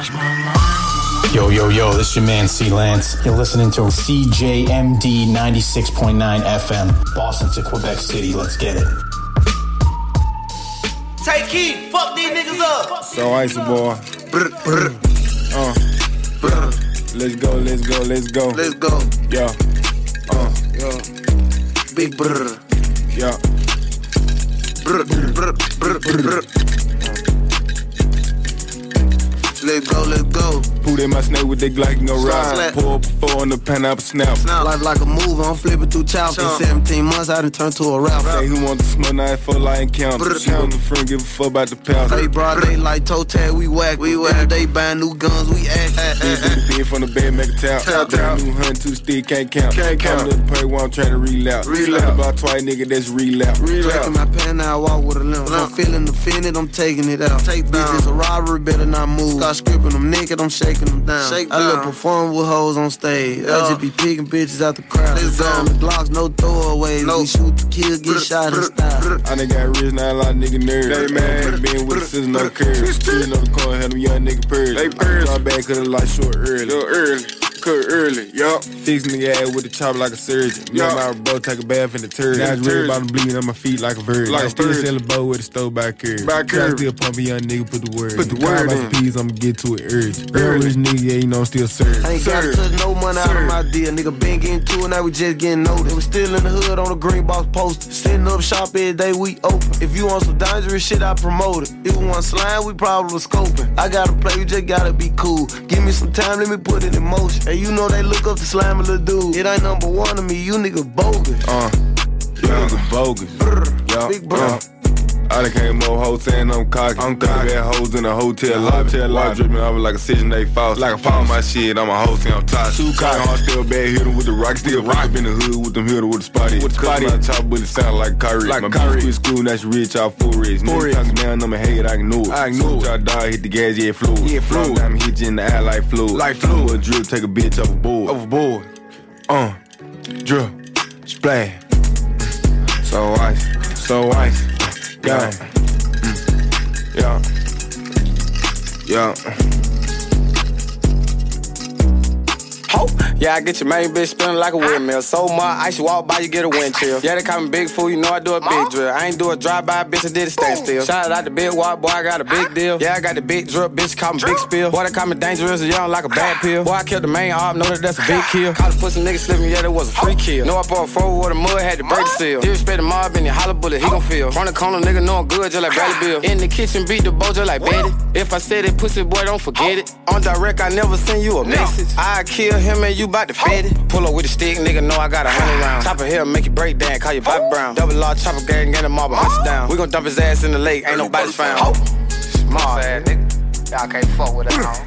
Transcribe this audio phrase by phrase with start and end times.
[0.00, 3.22] Yo, yo, yo, this is your man C Lance.
[3.22, 8.32] You're listening to CJMD 96.9 FM, Boston to Quebec City.
[8.32, 8.88] Let's get it.
[11.22, 13.04] Take heed, fuck these niggas up.
[13.04, 13.98] So icy boy.
[15.52, 15.74] Uh.
[17.14, 18.48] Let's go, let's go, let's go.
[18.48, 19.02] Let's go.
[19.28, 19.52] Yeah.
[20.30, 20.50] Uh.
[20.78, 20.96] Yeah.
[21.94, 22.58] Big brr.
[23.10, 23.36] Yeah.
[24.82, 27.29] Brr, brr, brr, brr, brr.
[29.62, 30.62] Let's go, let's go.
[30.82, 32.54] Put in my snake with that Glock, no rock.
[32.54, 32.74] Slap.
[32.74, 34.36] Pull up four on the pineapple snap.
[34.38, 34.64] Snap.
[34.64, 36.36] Life like a movie, I'm flipping through chapters.
[36.44, 36.62] Chop.
[36.62, 38.28] 17 months, I done turned to a rapper.
[38.40, 40.18] Say who want to smoke now for lion count.
[40.22, 40.38] Brr.
[40.38, 42.10] She on the friend, give a fuck about the pound.
[42.10, 43.98] They broad they like toe tag, we whack.
[43.98, 44.32] We We whack.
[44.34, 44.48] whack.
[44.48, 45.96] They buying new guns, we act.
[46.22, 47.82] Big through the bed from the bed, make a tap.
[47.82, 48.40] Tap, Brand tap.
[48.40, 49.74] new hunt, two stick, can't count.
[49.74, 50.22] Can't count.
[50.32, 51.66] I'm the part where I'm trying to relapse.
[51.66, 52.14] Relapse.
[52.14, 53.58] About twice, nigga, that's relapse.
[53.60, 55.48] Tracking my pen, now I walk with a limp.
[55.50, 55.72] I'm Limp.
[55.76, 57.40] feeling offended, I'm taking it out.
[57.44, 57.96] Take Bitch, down.
[57.96, 59.38] it's a robbery, better not move.
[59.50, 61.28] Start stripping them naked, I'm shaking them down.
[61.28, 61.84] Shake I look down.
[61.86, 63.40] perform with hoes on stage.
[63.46, 65.20] I just be picking bitches out the crowd.
[65.20, 65.64] Let's go.
[65.64, 67.04] The Glocks, no throwaways.
[67.04, 67.18] No.
[67.18, 69.00] We shoot the kill, get Brr, shot in brr, style.
[69.18, 69.20] brr.
[69.26, 70.94] I done got rich, now a lot of nigga nerds.
[70.94, 71.62] Hey, man.
[71.62, 72.50] Been with the scissors, no Brr.
[72.50, 73.04] curves.
[73.04, 74.74] Sitting on the corner, had them young nigga purrs.
[74.76, 75.24] They purrs.
[75.24, 76.70] Drop back, cause the light short early.
[76.70, 77.24] Short early.
[77.60, 78.64] Cut early, yup.
[78.64, 80.64] Fix nigga ass with the chop like a surgeon.
[80.72, 80.88] Yeah.
[80.88, 82.38] Yeah, my bro take a bath in the turd.
[82.38, 84.32] Now it's really about to bleed on my feet like a virgin.
[84.32, 84.84] Like I a still virgin.
[84.86, 86.26] sell a bow with a stove by curve.
[86.26, 86.78] By I curve.
[86.78, 88.16] still pump a young nigga, put the word.
[88.16, 88.90] Put the Call word my in.
[88.92, 90.30] peas, I'ma get to it urgent.
[90.34, 90.66] Real Early.
[90.68, 92.04] rich nigga, yeah, you know I'm still served.
[92.06, 92.32] I ain't Sir.
[92.32, 93.92] gotta touch no money out of my deal.
[93.92, 95.94] Nigga been getting to it, now we just getting noticed.
[95.96, 97.92] We still in the hood on the green box poster.
[97.92, 99.68] Setting up shop every day, we open.
[99.82, 101.74] If you want some dangerous shit, I promote it.
[101.84, 103.68] If we want slime, we probably was scoping.
[103.78, 105.44] I gotta play, you just gotta be cool.
[105.68, 107.42] Give me some time, let me put it in motion.
[107.50, 109.34] And you know they look up to slime little dude.
[109.34, 111.42] It ain't number one to me, you nigga bogus.
[111.48, 111.68] Uh,
[112.36, 113.28] you nigga bogus.
[113.92, 114.38] Yeah, Big bro.
[114.38, 114.60] yeah.
[115.30, 116.98] I done came more hoes saying I'm cocky.
[116.98, 117.48] I'm cocky.
[117.48, 118.90] Bad hoes in a hotel lobby.
[118.90, 119.36] Hotel lobby.
[119.36, 120.80] dripping over like a Section 8 faucet.
[120.80, 122.74] Like a fall my shit, I'm a hoe saying I'm tired.
[122.74, 123.28] Too cocky.
[123.28, 124.56] I'm still bad, hit 'em with the rock.
[124.56, 126.58] Still rock up in the hood with them hitter with the spotty.
[126.58, 127.06] With the spotty.
[127.06, 128.48] My top bullet sound like Kyrie.
[128.48, 129.02] Like my Kyrie.
[129.02, 130.62] Quit school, now she rich, all full rich.
[130.62, 130.94] Niggas rich.
[130.94, 132.30] talking down on my head, I know it.
[132.30, 132.84] I know it.
[132.84, 134.18] Y'all dog hit the gas, yeah, fluid.
[134.28, 134.78] Yeah, fluid.
[134.80, 136.10] I'm hit you in the eye like fluid.
[136.12, 136.66] Like fluid.
[136.66, 138.10] Boy, drip, take a bitch off a board.
[138.10, 138.66] Overboard.
[139.28, 139.54] Uh,
[140.24, 140.50] drip,
[141.06, 141.52] splash.
[142.82, 143.46] So ice,
[143.78, 144.42] so ice,
[145.02, 145.50] Mm.
[146.94, 147.20] Yeah,
[148.86, 149.14] yeah.
[152.72, 153.09] Ho!
[153.20, 155.02] Yeah, I get your main bitch spinning like a windmill.
[155.02, 157.00] So much ice, you walk by, you get a wind chill.
[157.00, 158.88] Yeah, they call me big fool, you know I do a big drill.
[158.88, 160.82] I ain't do a drive-by, bitch, I did a stand still.
[160.86, 162.80] Shout out to Big Walk, boy, I got a big deal.
[162.80, 164.70] Yeah, I got the big drip, bitch, call me Big Spill.
[164.70, 166.64] Boy, they call me dangerous, young like a bad pill.
[166.64, 168.54] Boy, I killed the main op, know that that's a big kill.
[168.54, 170.46] Call the pussy nigga slipping, yeah, that was a free kill.
[170.46, 172.40] Know I bought four with a mud, had to break the seal.
[172.40, 174.30] Disrespect the mob in the hollow bullet, he gon' feel.
[174.30, 176.20] Front the corner, nigga, know I'm good, just like Bradley Beal.
[176.22, 177.90] In the kitchen, beat the just like Betty.
[178.14, 179.94] If I said it, pussy boy, don't forget it.
[180.08, 181.88] On direct, I never send you a message.
[181.98, 183.88] I kill him and you bout to fed it.
[183.88, 185.84] Pull up with a stick, nigga, know I got a hundred rounds.
[185.84, 187.74] Chopper here, make it break down, call you Bobby Brown.
[187.74, 189.68] Double law, chopper gang, get him all hunt us down.
[189.68, 191.76] We gon' dump his ass in the lake, ain't nobody's found.
[192.10, 193.70] Smart ass nigga.
[193.70, 194.86] Y'all can't fuck with that,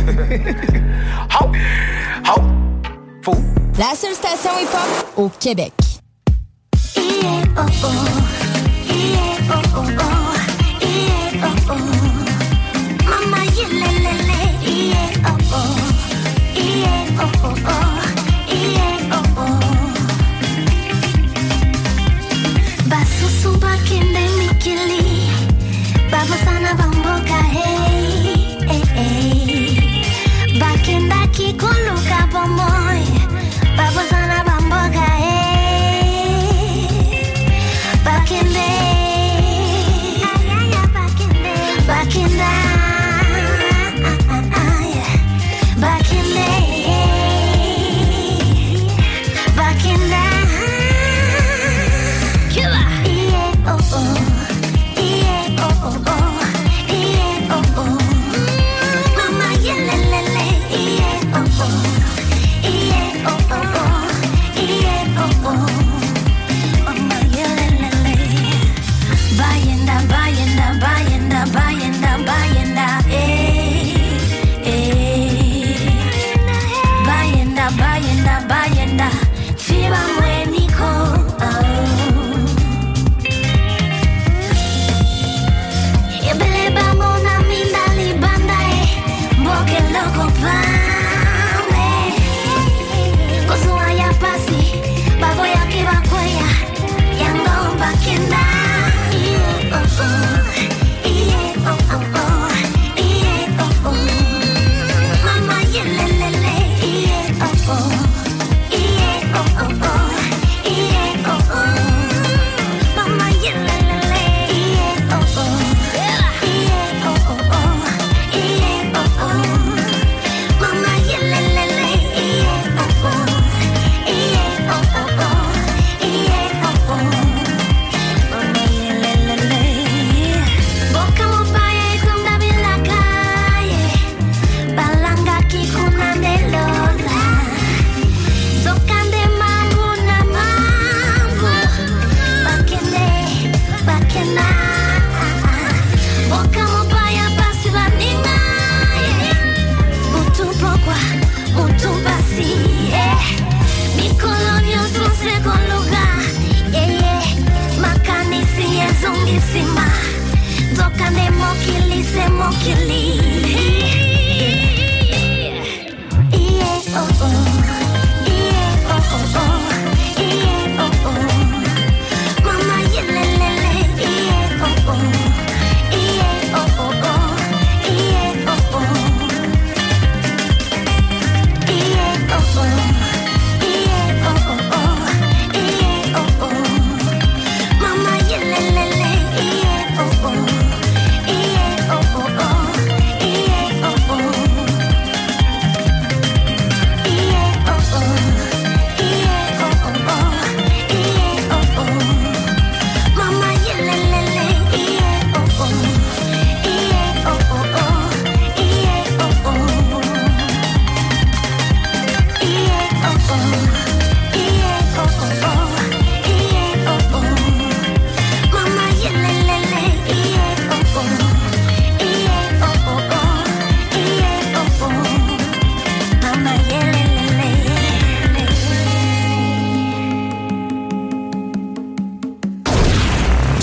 [1.30, 1.52] Ho!
[2.26, 2.36] Ho!
[3.22, 3.42] Fool.
[3.78, 5.72] La seule station hip-hop au Québec.
[9.50, 10.19] Basusu
[24.60, 25.30] kili,
[26.10, 27.00] vamos sana, vamos
[27.50, 30.58] hey, hey, hey.
[30.58, 31.38] Back in back,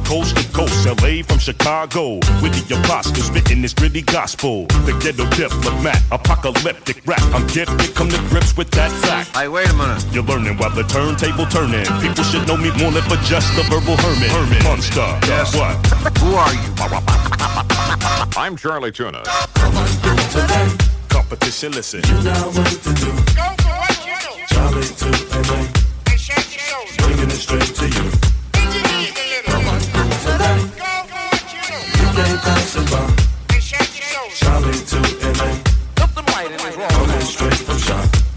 [0.04, 2.16] Coast to coast, LA from Chicago.
[2.42, 4.66] With the apostles spitting this gritty gospel.
[4.84, 7.22] The ghetto diplomat, apocalyptic rap.
[7.32, 9.34] I'm gifted, come to grips with that fact.
[9.36, 10.04] Hey, wait a minute.
[10.12, 11.84] You're learning while the turntable turning.
[12.00, 14.30] People should know me more than for just the verbal hermit.
[14.30, 15.08] Hermit, monster.
[15.26, 15.56] Yes.
[15.56, 15.74] What?
[16.18, 16.60] Who are you?
[18.36, 19.22] I'm Charlie Tuna.
[19.54, 20.68] Come on, do it today.
[21.08, 22.02] Competition, listen.
[22.04, 23.10] You know what to do.
[23.32, 24.54] Go for what you do.
[24.54, 25.56] Charlie Tuna.
[26.10, 27.40] And shake your shoulders.
[27.40, 28.43] straight to you.
[30.24, 30.56] Today.
[30.56, 32.34] You can't
[34.86, 35.04] to.
[36.88, 38.33] Coming straight from shop.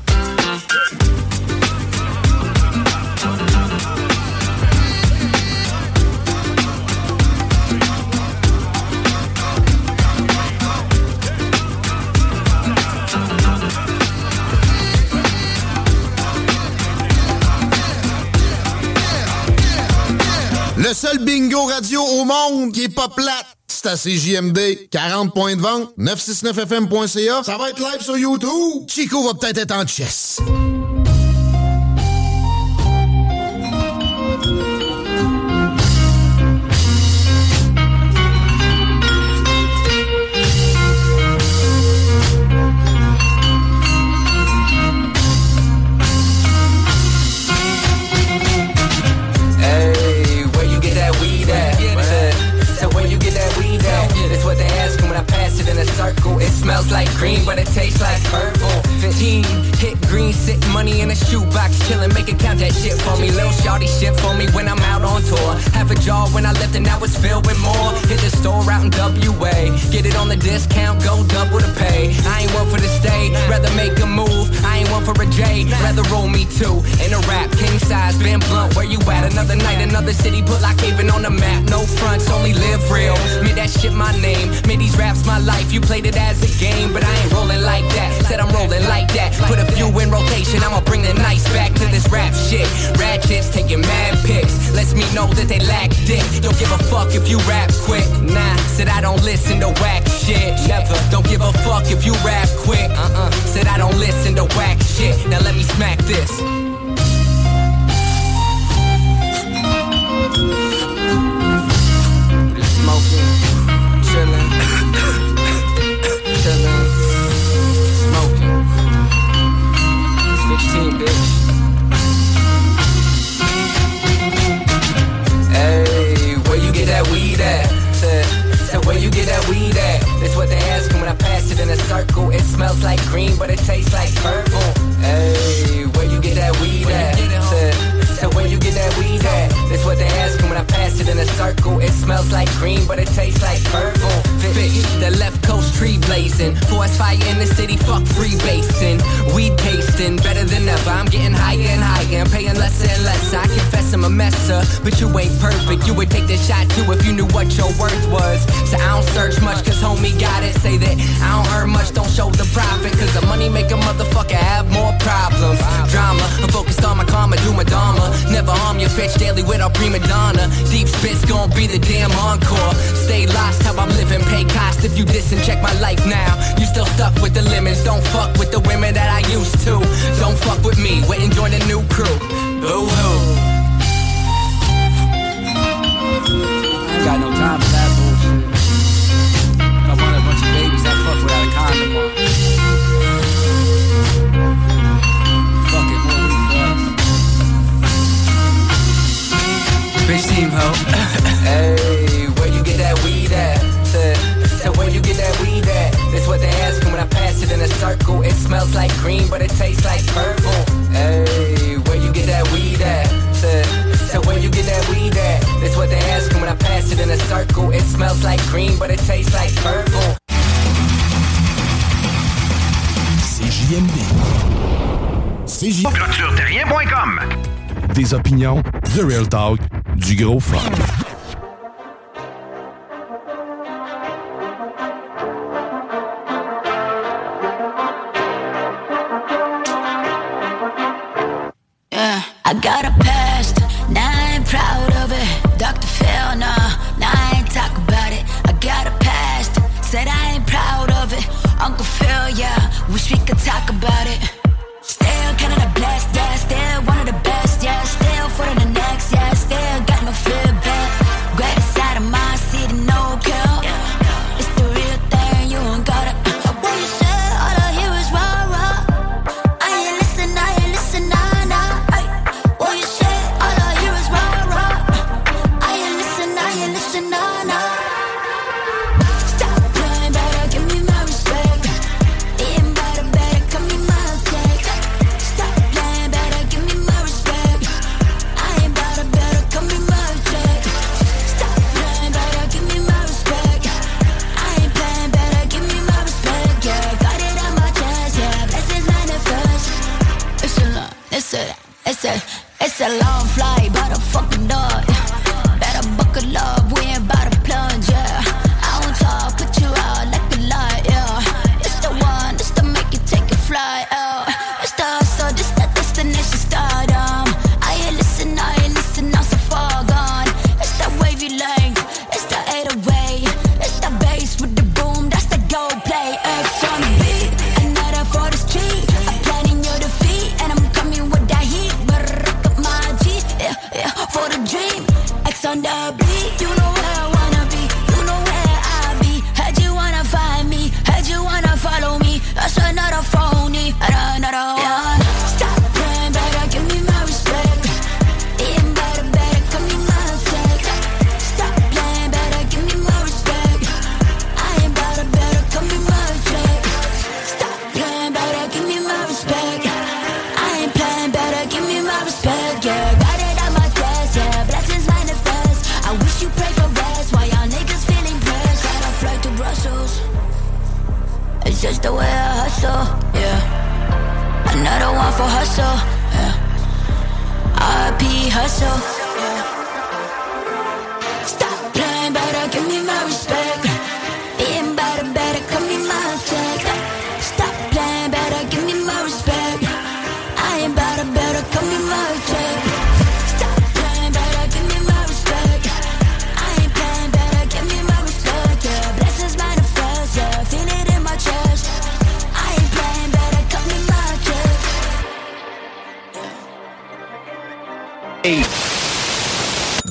[20.97, 24.89] Seul bingo radio au monde qui est pas plate, c'est à CJMD.
[24.89, 27.43] 40 points de vente, 969fm.ca.
[27.43, 28.87] Ça va être live sur YouTube.
[28.87, 30.39] Chico va peut-être être en chess.
[62.27, 63.31] It count that shit for me.
[63.31, 65.76] Lil shawty shit for me when I'm out on tour.
[65.89, 67.93] A jar when I left and now it's filled with more.
[68.11, 72.11] Hit the store out in WA, get it on the discount, go double the pay.
[72.27, 74.51] I ain't one for the stay, rather make a move.
[74.65, 76.83] I ain't one for a J, rather roll me two.
[76.99, 79.31] In a rap, king size, been blunt, where you at?
[79.31, 81.63] Another night, another city, put like Haven on the map.
[81.69, 83.15] No fronts, only live real.
[83.39, 85.71] Made that shit my name, made these raps my life.
[85.71, 88.25] You played it as a game, but I ain't rolling like that.
[88.27, 89.31] Said I'm rolling like that.
[89.47, 92.67] Put a few in rotation, I'ma bring the nice back to this rap shit.
[92.99, 96.25] Ratchets taking mad pics, lets me know that they lack dick.
[96.41, 98.07] Don't give a fuck if you rap quick.
[98.21, 100.53] Nah, said I don't listen to whack shit.
[100.67, 100.97] Never.
[101.11, 102.89] Don't give a fuck if you rap quick.
[102.89, 103.31] Uh-uh.
[103.53, 105.15] Said I don't listen to whack shit.
[105.29, 106.31] Now let me smack this.
[112.77, 113.29] Smoking,
[114.07, 114.49] chillin',
[116.41, 116.87] chillin',
[118.01, 118.57] smoking.
[120.31, 121.36] It's 15, bitch.
[128.87, 129.99] Where you get that weed at?
[130.21, 132.31] That's what they ask when I pass it in a circle.
[132.31, 134.63] It smells like green, but it tastes like purple.
[135.03, 137.17] Hey, where you get that weed at?
[138.17, 139.51] Said where you get that weed at?
[139.69, 141.79] That's what they ask when I pass it in a circle.
[141.79, 144.09] It smells like green, but it tastes like purple.
[144.39, 146.55] Fish, the left coast tree blazing.
[146.71, 148.97] Forest fire in the city, fuck free basing.
[149.35, 150.89] Weed tasting, better than ever.
[150.89, 152.23] I'm getting higher and higher.
[152.23, 153.33] I'm paying less and less.
[153.33, 155.85] I confess I'm a messer, but you ain't perfect.
[155.85, 158.39] You would take the shot too if you knew what your worth was.
[158.71, 160.55] So I don't search much, cause homie got it.
[160.63, 162.93] Say that I don't earn much, don't show the profit.
[162.97, 165.59] Cause the money make a motherfucker have more problems.
[165.91, 168.15] Drama, I'm focused on my karma, do my dharma.
[168.31, 170.47] Never harm your bitch daily with our prima donna.
[170.71, 172.73] Deep spit's gon' be the damn encore.
[172.95, 176.37] Stay lost how I'm living, pay cost if you diss and check my life now.
[176.59, 179.79] You still stuck with the limits, don't fuck with the women that I used to.
[180.19, 182.17] Don't fuck with me, wait and join the new crew.
[182.61, 183.19] Boo hoo.
[186.93, 188.41] I got no time for that bullshit.
[189.61, 192.09] I want a bunch of babies, I fuck without a condom on.
[195.71, 196.81] Fuck it, more weed for us.
[200.07, 200.67] Bitch team ho.
[201.47, 204.26] hey, where you get that weed at?
[204.67, 205.91] Said, said where you get that weed at?
[206.11, 208.21] That's what they ask when I pass it in a circle.
[208.21, 210.51] It smells like green, but it tastes like purple.
[210.91, 213.07] Hey, where you get that weed at?
[213.35, 215.41] Said, said where you get that weed at?
[215.61, 217.71] That's what they ask when I pass it in a circle.
[217.71, 220.17] It smells like green, but it tastes like purple.
[223.21, 223.97] CJMD.
[225.45, 225.95] CJMD.
[225.95, 227.19] Clôtureterrien.com
[227.93, 228.63] Des opinions,
[228.95, 229.59] The Real Talk,
[229.95, 231.06] du gros fun.
[242.61, 243.06] Got a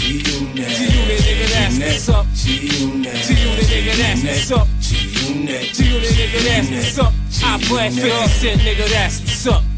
[0.00, 0.06] up.
[0.06, 2.26] G-Unit, nigga, that's what's up.
[2.34, 4.68] G-Unit, nigga, that's what's up.
[4.80, 7.12] G-Unit, nigga, that's what's up.
[7.42, 9.69] I blast 50 cent, nigga, that's what's up.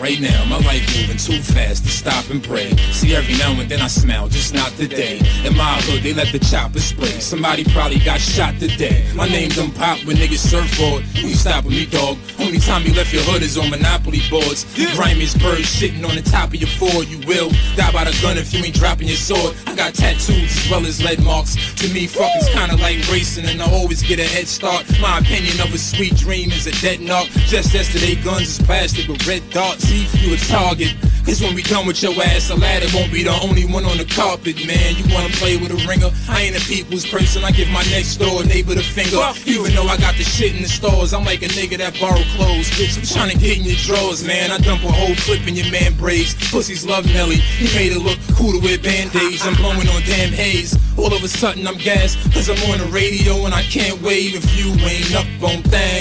[0.00, 2.76] Right now, my life moving too fast to stop and pray.
[2.92, 5.20] See, every now and then I smile, just not today.
[5.42, 7.16] In my hood, they let the chopper spray.
[7.18, 9.06] Somebody probably got shot today.
[9.14, 11.02] My name done pop when niggas surf surfboard.
[11.16, 12.18] Who you stopping me, dog?
[12.38, 14.64] Only time you left your hood is on Monopoly boards.
[14.74, 17.08] The grimiest bird sitting on the top of your Ford.
[17.08, 19.56] You will die by the gun if you ain't dropping your sword.
[19.66, 21.56] I got tattoos as well as lead marks.
[21.80, 24.84] To me, fucking's kinda like racing, and I always get a head start.
[25.00, 27.28] My opinion of a sweet dream is a dead knock.
[27.48, 29.85] Just yesterday, guns is plastic with red dots.
[29.86, 30.98] See if you a target.
[31.22, 33.98] Cause when we done with your ass, a ladder won't be the only one on
[33.98, 34.94] the carpet, man.
[34.94, 36.10] You wanna play with a ringer?
[36.28, 37.42] I ain't a people's person.
[37.42, 39.18] I give my next door neighbor the finger.
[39.46, 42.22] Even though I got the shit in the stores, I'm like a nigga that borrow
[42.34, 42.70] clothes.
[42.74, 44.50] Bitch, I'm trying to get in your drawers, man.
[44.50, 46.34] I dump a whole clip in your man braids.
[46.50, 47.42] Pussies love Nelly.
[47.58, 49.46] He made it look cool to wear band-aids.
[49.46, 50.78] I'm blowing on damn haze.
[50.98, 54.34] All of a sudden I'm gassed, cause I'm on the radio and I can't wave
[54.34, 55.95] if you ain't up on things.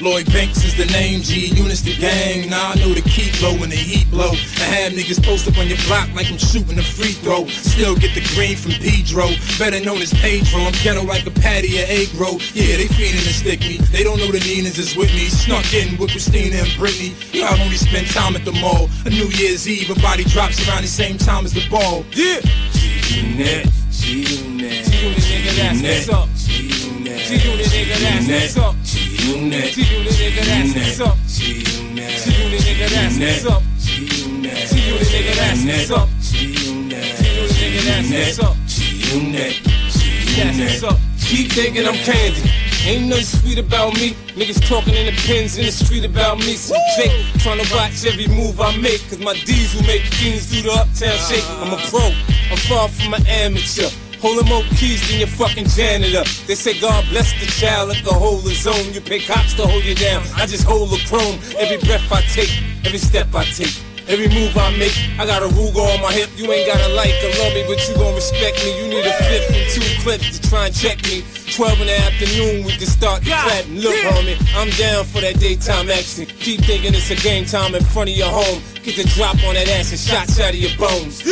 [0.00, 2.50] Lloyd Banks is the name, G Units the gang.
[2.50, 4.30] Now I know the key blow when the heat blow.
[4.58, 7.46] I have niggas post up on your block like I'm shooting a free throw.
[7.46, 10.66] Still get the green from Pedro, better known as Pedro.
[10.66, 12.42] I'm ghetto like a patty of egg roll.
[12.52, 13.78] Yeah, they fiending to stick me.
[13.94, 15.30] They don't know the Ninas is with me.
[15.30, 17.14] Snuck in with Christina and Britney.
[17.32, 18.90] Y'all only spend time at the mall.
[19.06, 22.04] A New Year's Eve, a body drops around the same time as the ball.
[22.12, 22.40] Yeah.
[22.74, 26.28] G-Unit, G-Unit, G-Unit, nigga, that's what's up.
[26.34, 29.13] G-Unit, nigga, that's what's up.
[29.24, 31.16] G-Unit, G-Unit, nigga, that's what's up.
[31.26, 33.62] G-Unit, G-Unit, nigga, that's what's up.
[33.80, 36.08] G-Unit, G-Unit, nigga, that's what's up.
[36.20, 38.56] G-Unit, G-Unit, nigga, that's what's up.
[38.68, 41.00] G-Unit, G-Unit, up.
[41.24, 42.50] Keep thinking I'm candy.
[42.84, 44.10] Ain't nothing sweet about me.
[44.36, 46.52] Niggas talking in the pins in the street about me.
[46.52, 49.08] So Jake trying to watch every move I make.
[49.08, 51.48] Cause my D's will make fiends do the uptown shake.
[51.64, 52.12] I'm a pro.
[52.52, 53.88] I'm far from an amateur.
[54.20, 56.24] Holding more keys than your fucking janitor.
[56.46, 58.92] They say God bless the child like a hold his own.
[58.92, 60.22] You pay cops to hold you down.
[60.36, 61.38] I just hold the chrome.
[61.58, 62.52] Every breath I take,
[62.84, 63.74] every step I take.
[64.06, 66.28] Every move I make, I got a Ruger on my hip.
[66.36, 68.76] You ain't gotta like or love me, but you gon' respect me.
[68.76, 71.24] You need a fifth and two clips to try and check me.
[71.54, 73.80] 12 in the afternoon, we can start the clapping.
[73.80, 76.26] Look, homie, I'm down for that daytime action.
[76.26, 78.60] Keep thinking it's a game time in front of your home.
[78.82, 81.22] Get the drop on that ass and shots out of your bones.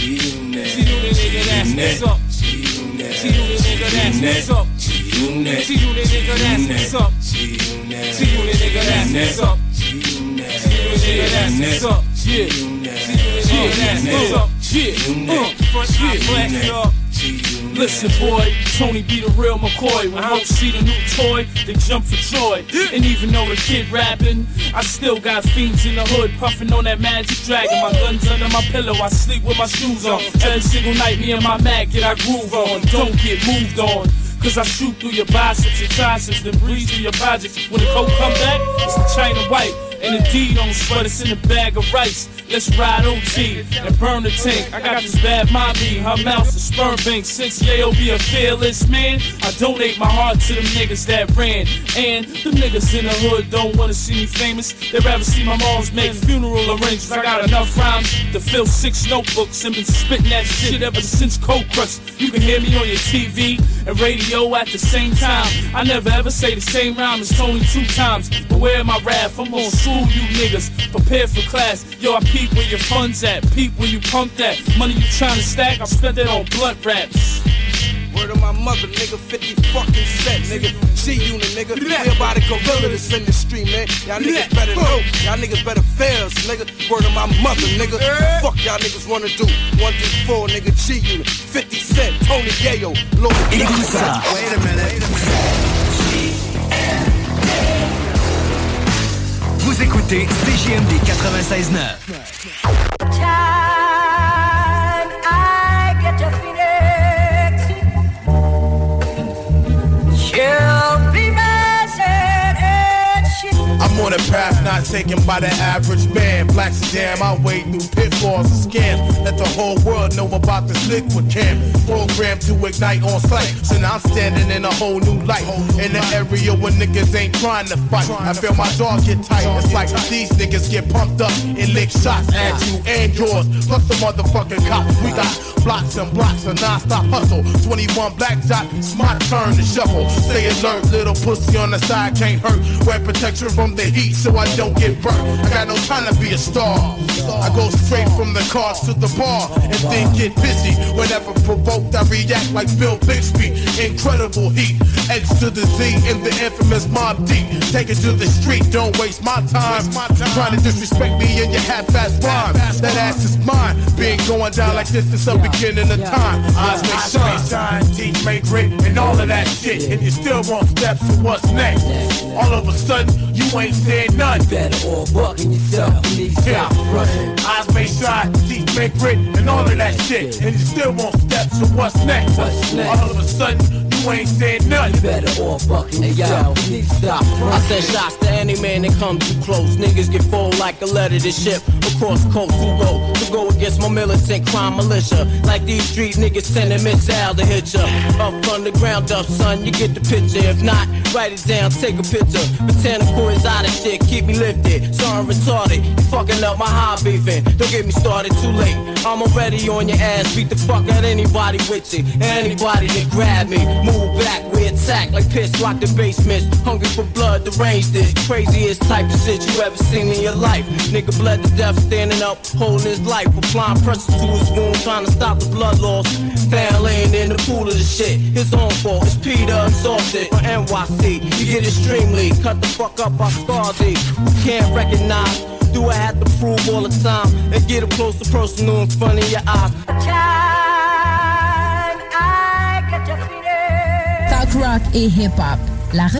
[0.00, 2.18] G-Unit, G-Unit, nigga, that's what's up.
[2.30, 4.66] G-Unit, G-Unit, nigga, that's what's up.
[4.78, 7.12] G-Unit, G-Unit, nigga, that's what's up.
[7.20, 9.58] G-Unit, G-Unit, nigga, that's what's up.
[9.76, 12.00] G-Unit, G-Unit, nigga, that's what's up.
[12.24, 14.48] Yeah, G-Unit, nigga, that's what's up.
[14.72, 14.94] Yeah,
[15.28, 17.09] uh, yeah, blast up.
[17.74, 20.12] Listen, boy, Tony be the real McCoy.
[20.12, 22.64] When Hope see the new toy, they jump for joy.
[22.92, 26.84] And even though the kid rapping, I still got fiends in the hood puffing on
[26.84, 27.80] that magic dragon.
[27.80, 30.20] My guns under my pillow, I sleep with my shoes on.
[30.42, 32.82] Every single night, me and my Mac get our groove on.
[32.92, 34.08] Don't get moved on.
[34.42, 37.70] Cause I shoot through your biceps and triceps, then breeze through your projects.
[37.70, 39.89] When the coat come back, it's the China white.
[40.02, 42.28] And the D don't sweat, it's in a bag of rice.
[42.50, 44.74] Let's ride OT and burn the tank.
[44.74, 47.24] I got this bad mommy, her mouth's a sperm bank.
[47.24, 51.66] Since Yayo be a fearless man, I donate my heart to them niggas that ran.
[51.96, 54.72] And the niggas in the hood don't wanna see me famous.
[54.90, 57.12] They'd rather see my moms make funeral arrangements.
[57.12, 61.36] I got enough rhymes to fill six notebooks and been spitting that shit ever since
[61.36, 61.98] Cold Crush.
[62.18, 65.46] You can hear me on your TV and radio at the same time.
[65.74, 68.30] I never ever say the same rhyme as Tony two times.
[68.48, 69.38] But where my wrath?
[69.38, 70.70] I'm gonna school you niggas.
[70.92, 71.84] Prepare for class.
[72.00, 73.42] Yo, I peep where your funds at.
[73.52, 74.56] Peep where you pump that.
[74.78, 77.42] Money you trying to stack, I spent it on blood raps.
[78.14, 80.70] Word of my mother, nigga, 50 fucking cent, nigga.
[80.96, 81.78] G unit, nigga.
[81.78, 83.86] We about to gorilla this industry, man.
[84.06, 84.98] Y'all niggas better know.
[85.22, 86.66] Y'all niggas better fail us, nigga.
[86.90, 87.98] Word of my mother, nigga.
[88.42, 89.46] Fuck y'all niggas wanna do.
[89.82, 90.74] One through four, nigga.
[90.74, 93.36] G unit, 50 cent, Tony Yayo, Lord.
[93.52, 94.22] Écoute ça.
[94.34, 95.79] Wait a minute.
[99.70, 102.00] Vous écoutez CJMD 96.9.
[110.32, 110.79] Time
[113.80, 116.46] I'm on a path not taken by the average man.
[116.48, 119.24] Black sedan, I wade through pitfalls and scams.
[119.24, 121.58] Let the whole world know about this liquid camp.
[121.86, 123.48] Programmed to ignite on sight.
[123.64, 125.48] So now I'm standing in a whole new light.
[125.80, 128.08] In the area where niggas ain't trying to fight.
[128.10, 129.48] I feel my dog get tight.
[129.64, 133.46] It's like these niggas get pumped up and lick shots at you and yours.
[133.66, 134.94] Plus the motherfucking cops.
[135.02, 135.30] We got
[135.64, 137.42] blocks and blocks of non-stop hustle.
[137.64, 140.08] 21 black dot, it's my turn to shuffle.
[140.08, 142.60] Stay alert, little pussy on the side can't hurt.
[142.86, 145.16] Wear protection from the heat so I don't get burnt.
[145.16, 146.96] I got no time to be a star.
[147.30, 150.74] I go straight from the cars to the bar and then get busy.
[150.92, 153.54] Whenever provoked, I react like Bill Bixby.
[153.80, 154.80] Incredible heat.
[155.10, 157.46] X to the Z in the infamous Mob D.
[157.72, 159.82] Take it to the street, don't waste my time.
[160.34, 162.54] Trying to disrespect me in your half-ass rhyme.
[162.80, 163.76] That ass is mine.
[163.96, 166.42] Been going down like this since the beginning of time.
[166.56, 169.90] Eyes make shine, shine, teeth make grit, and all of that shit.
[169.90, 171.84] And you still want steps, what's next?
[172.38, 174.44] All of a sudden, you ain't saying none.
[174.46, 176.04] Better all bucking yourself.
[176.16, 177.38] You stop running.
[177.40, 180.40] Eyes make shine, teeth make grit, and all of that shit.
[180.42, 182.36] And you still want steps, so what's next?
[182.38, 183.00] What's next?
[183.00, 185.00] All of a sudden, you ain't saying nothing.
[185.02, 186.58] Better all yourself.
[186.66, 187.48] You need stop running.
[187.48, 189.76] I send shots to any man that comes too close.
[189.76, 191.62] Niggas get full like a letter to ship
[191.94, 193.09] across coast to go
[193.60, 195.28] against my militant crime militia.
[195.44, 197.84] Like these street niggas sending missile to hit ya.
[198.18, 200.40] Up from the ground up, son, you get the picture.
[200.40, 202.40] If not, write it down, take a picture.
[202.64, 204.94] Botanical is out of shit, keep me lifted.
[204.94, 207.44] So I'm retarded, you fucking up my high beefing.
[207.44, 208.76] Don't get me started too late.
[209.04, 212.04] I'm already on your ass, beat the fuck out anybody with it.
[212.22, 216.48] Anybody that grab me, move back, we attack like piss, rock the basement.
[216.64, 220.64] Hungry for blood, deranged this craziest type of shit you ever seen in your life.
[220.92, 225.04] Nigga bled to death, standing up, holding his life, applying pressure to his wound, trying
[225.04, 226.06] to stop the blood loss.
[226.50, 228.18] Found laying in the pool of the shit.
[228.20, 231.22] His own fault, it's Peter exhausted from NYC.
[231.38, 233.94] You get extremely cut the fuck up by Scarzy.
[234.44, 235.40] Can't recognize?
[235.72, 238.88] Do I have to prove all the time and get up close to personal in
[238.88, 239.72] front of your eyes?
[239.86, 239.98] Time
[242.14, 244.30] I get a Phoenix.
[244.30, 245.58] Talk rock et hip-hop.
[245.92, 246.19] La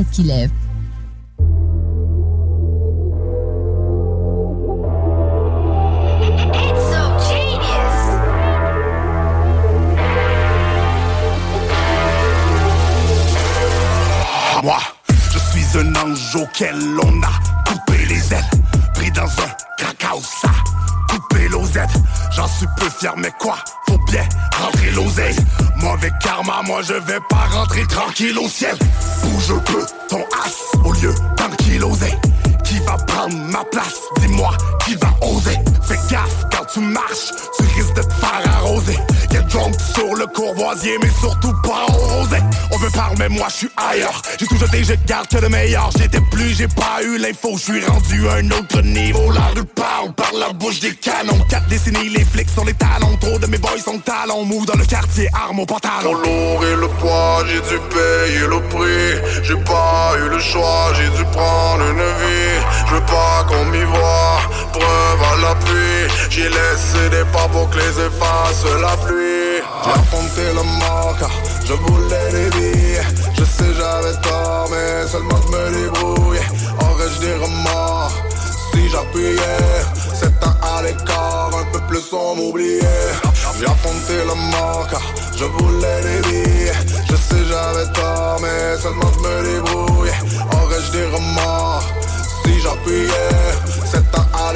[0.00, 0.50] qui lève.
[14.62, 14.78] Moi,
[15.32, 18.44] je suis un ange auquel on a coupé les ailes,
[18.94, 20.50] pris dans un crack ça
[22.34, 23.56] J'en suis peu fier, mais quoi?
[23.86, 24.24] Faut bien
[24.58, 25.36] rentrer l'oseille.
[25.76, 28.76] Mauvais karma, moi je vais pas rentrer tranquille au ciel.
[29.22, 32.18] Bouge un peu ton as au lieu d'un l'oseille.
[32.64, 34.00] Qui va prendre ma place?
[34.20, 35.58] Dis-moi qui va oser?
[35.82, 38.98] Fais gaffe quand tu marches Tu risques de te faire arroser
[39.32, 42.36] Get drunk sur le courvoisier Mais surtout pas au rosé.
[42.70, 44.22] On veut parler mais moi je suis ailleurs.
[44.38, 45.90] J'ai tout jeté, je garde que le meilleur.
[45.96, 47.50] J'étais plus, j'ai pas eu l'info.
[47.56, 49.30] Je suis rendu à un autre niveau.
[49.32, 51.38] La rue parle par la bouche des canons.
[51.48, 53.16] Quatre décennies, les flics sont les talons.
[53.20, 54.44] Trop de mes boys sont talons.
[54.44, 56.14] Move dans le quartier, arme au pantalon.
[56.14, 59.42] Lourd et le poids, j'ai dû payer le prix.
[59.42, 62.60] J'ai pas eu le choix, j'ai dû prendre une vie.
[62.86, 64.40] Je veux pas qu'on m'y voit,
[64.72, 66.30] preuve à l'appui.
[66.30, 71.16] J'ai laissé des pas pour que les efface la pluie J'ai affronté le mort
[71.64, 73.00] je voulais des billes
[73.38, 76.40] Je sais j'avais tort mais seulement je me débrouille.
[76.80, 78.12] Aurais-je des remords
[78.72, 79.60] si j'appuyais?
[80.14, 83.12] C'est un à l'écart, un peu plus on m'oubliait.
[83.58, 84.88] J'ai affronté le mort
[85.36, 86.72] je voulais des billes
[87.08, 90.10] Je sais j'avais tort mais seulement je me débrouille.
[90.62, 91.84] Aurais-je des remords
[92.44, 93.32] si j'appuyais?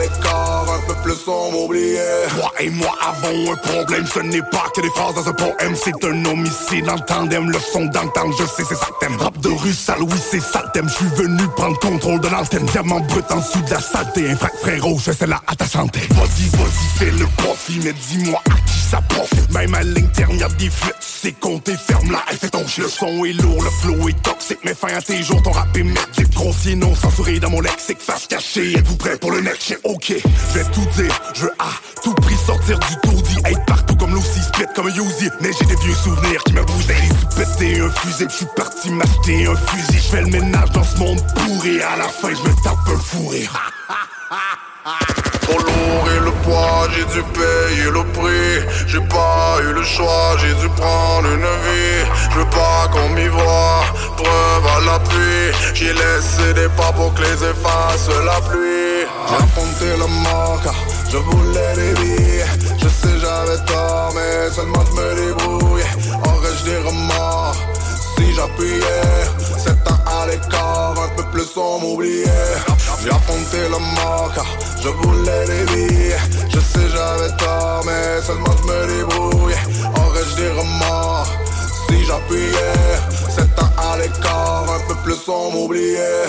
[0.00, 4.90] Un peu on m'oubliait Toi et moi avons un problème, ce n'est pas que des
[4.90, 8.76] phrases dans un poème C'est un homicide en tandem, le son d'entendre, je sais c'est
[8.76, 11.78] ça thème Rap de rue sale, oui c'est ça le thème Je suis venu prendre
[11.78, 14.30] contrôle de l'antenne Diamant brut en dessous de la saleté.
[14.30, 16.00] Un frère frérot, je sais là à ta santé.
[16.10, 19.52] Vas-y, vas-y, fais le profit Mais dis-moi à qui ça profite.
[19.52, 22.84] Même à l'interne y'a des fuites Tu sais compter, ferme là et fais ton chien.
[22.84, 25.76] Le son est lourd, le flow est toxique Mais fin à tes jours, ton rap
[25.76, 29.78] est merdique Grossier, non censuré dans mon lexique Face cachée, êtes-vous prêts pour le next
[29.88, 31.70] Ok, je vais tout dire, je à
[32.02, 33.36] tout prix sortir du taudis.
[33.44, 34.92] Être partout comme l'Ossi, split comme un
[35.40, 36.86] Mais j'ai des vieux souvenirs qui me bougent.
[37.38, 39.98] Un fusil, je suis parti m'acheter un fusil.
[39.98, 41.80] Je fais le ménage dans ce monde pourri.
[41.82, 43.72] À la fin, je me tape un fou rire
[45.46, 48.66] Pour lourd et le poids, j'ai dû payer le prix.
[48.86, 52.04] J'ai pas eu le choix, j'ai dû prendre une vie.
[52.30, 53.84] Je veux pas qu'on m'y voit,
[54.16, 55.52] preuve à l'appui.
[55.74, 59.06] J'ai laissé des pas pour que les efface la pluie.
[59.28, 60.06] J'ai affronté le
[60.62, 60.74] car
[61.10, 62.44] je voulais des billes
[62.78, 65.82] Je sais j'avais tort mais seulement je me débrouille.
[66.24, 67.56] Aurais-je des remords?
[68.36, 69.02] J'appuyais
[69.58, 72.56] C'est un à l'écart, un peu plus on m'oubliait.
[73.02, 74.32] J'ai affronté le mort
[74.86, 76.16] je voulais des billes
[76.48, 79.54] Je sais j'avais tort mais seulement je me débrouille.
[79.96, 81.26] Aurais-je des remords
[81.88, 82.74] si j'appuyais?
[83.28, 86.28] C'est un à l'écart, un peu plus on m'oubliait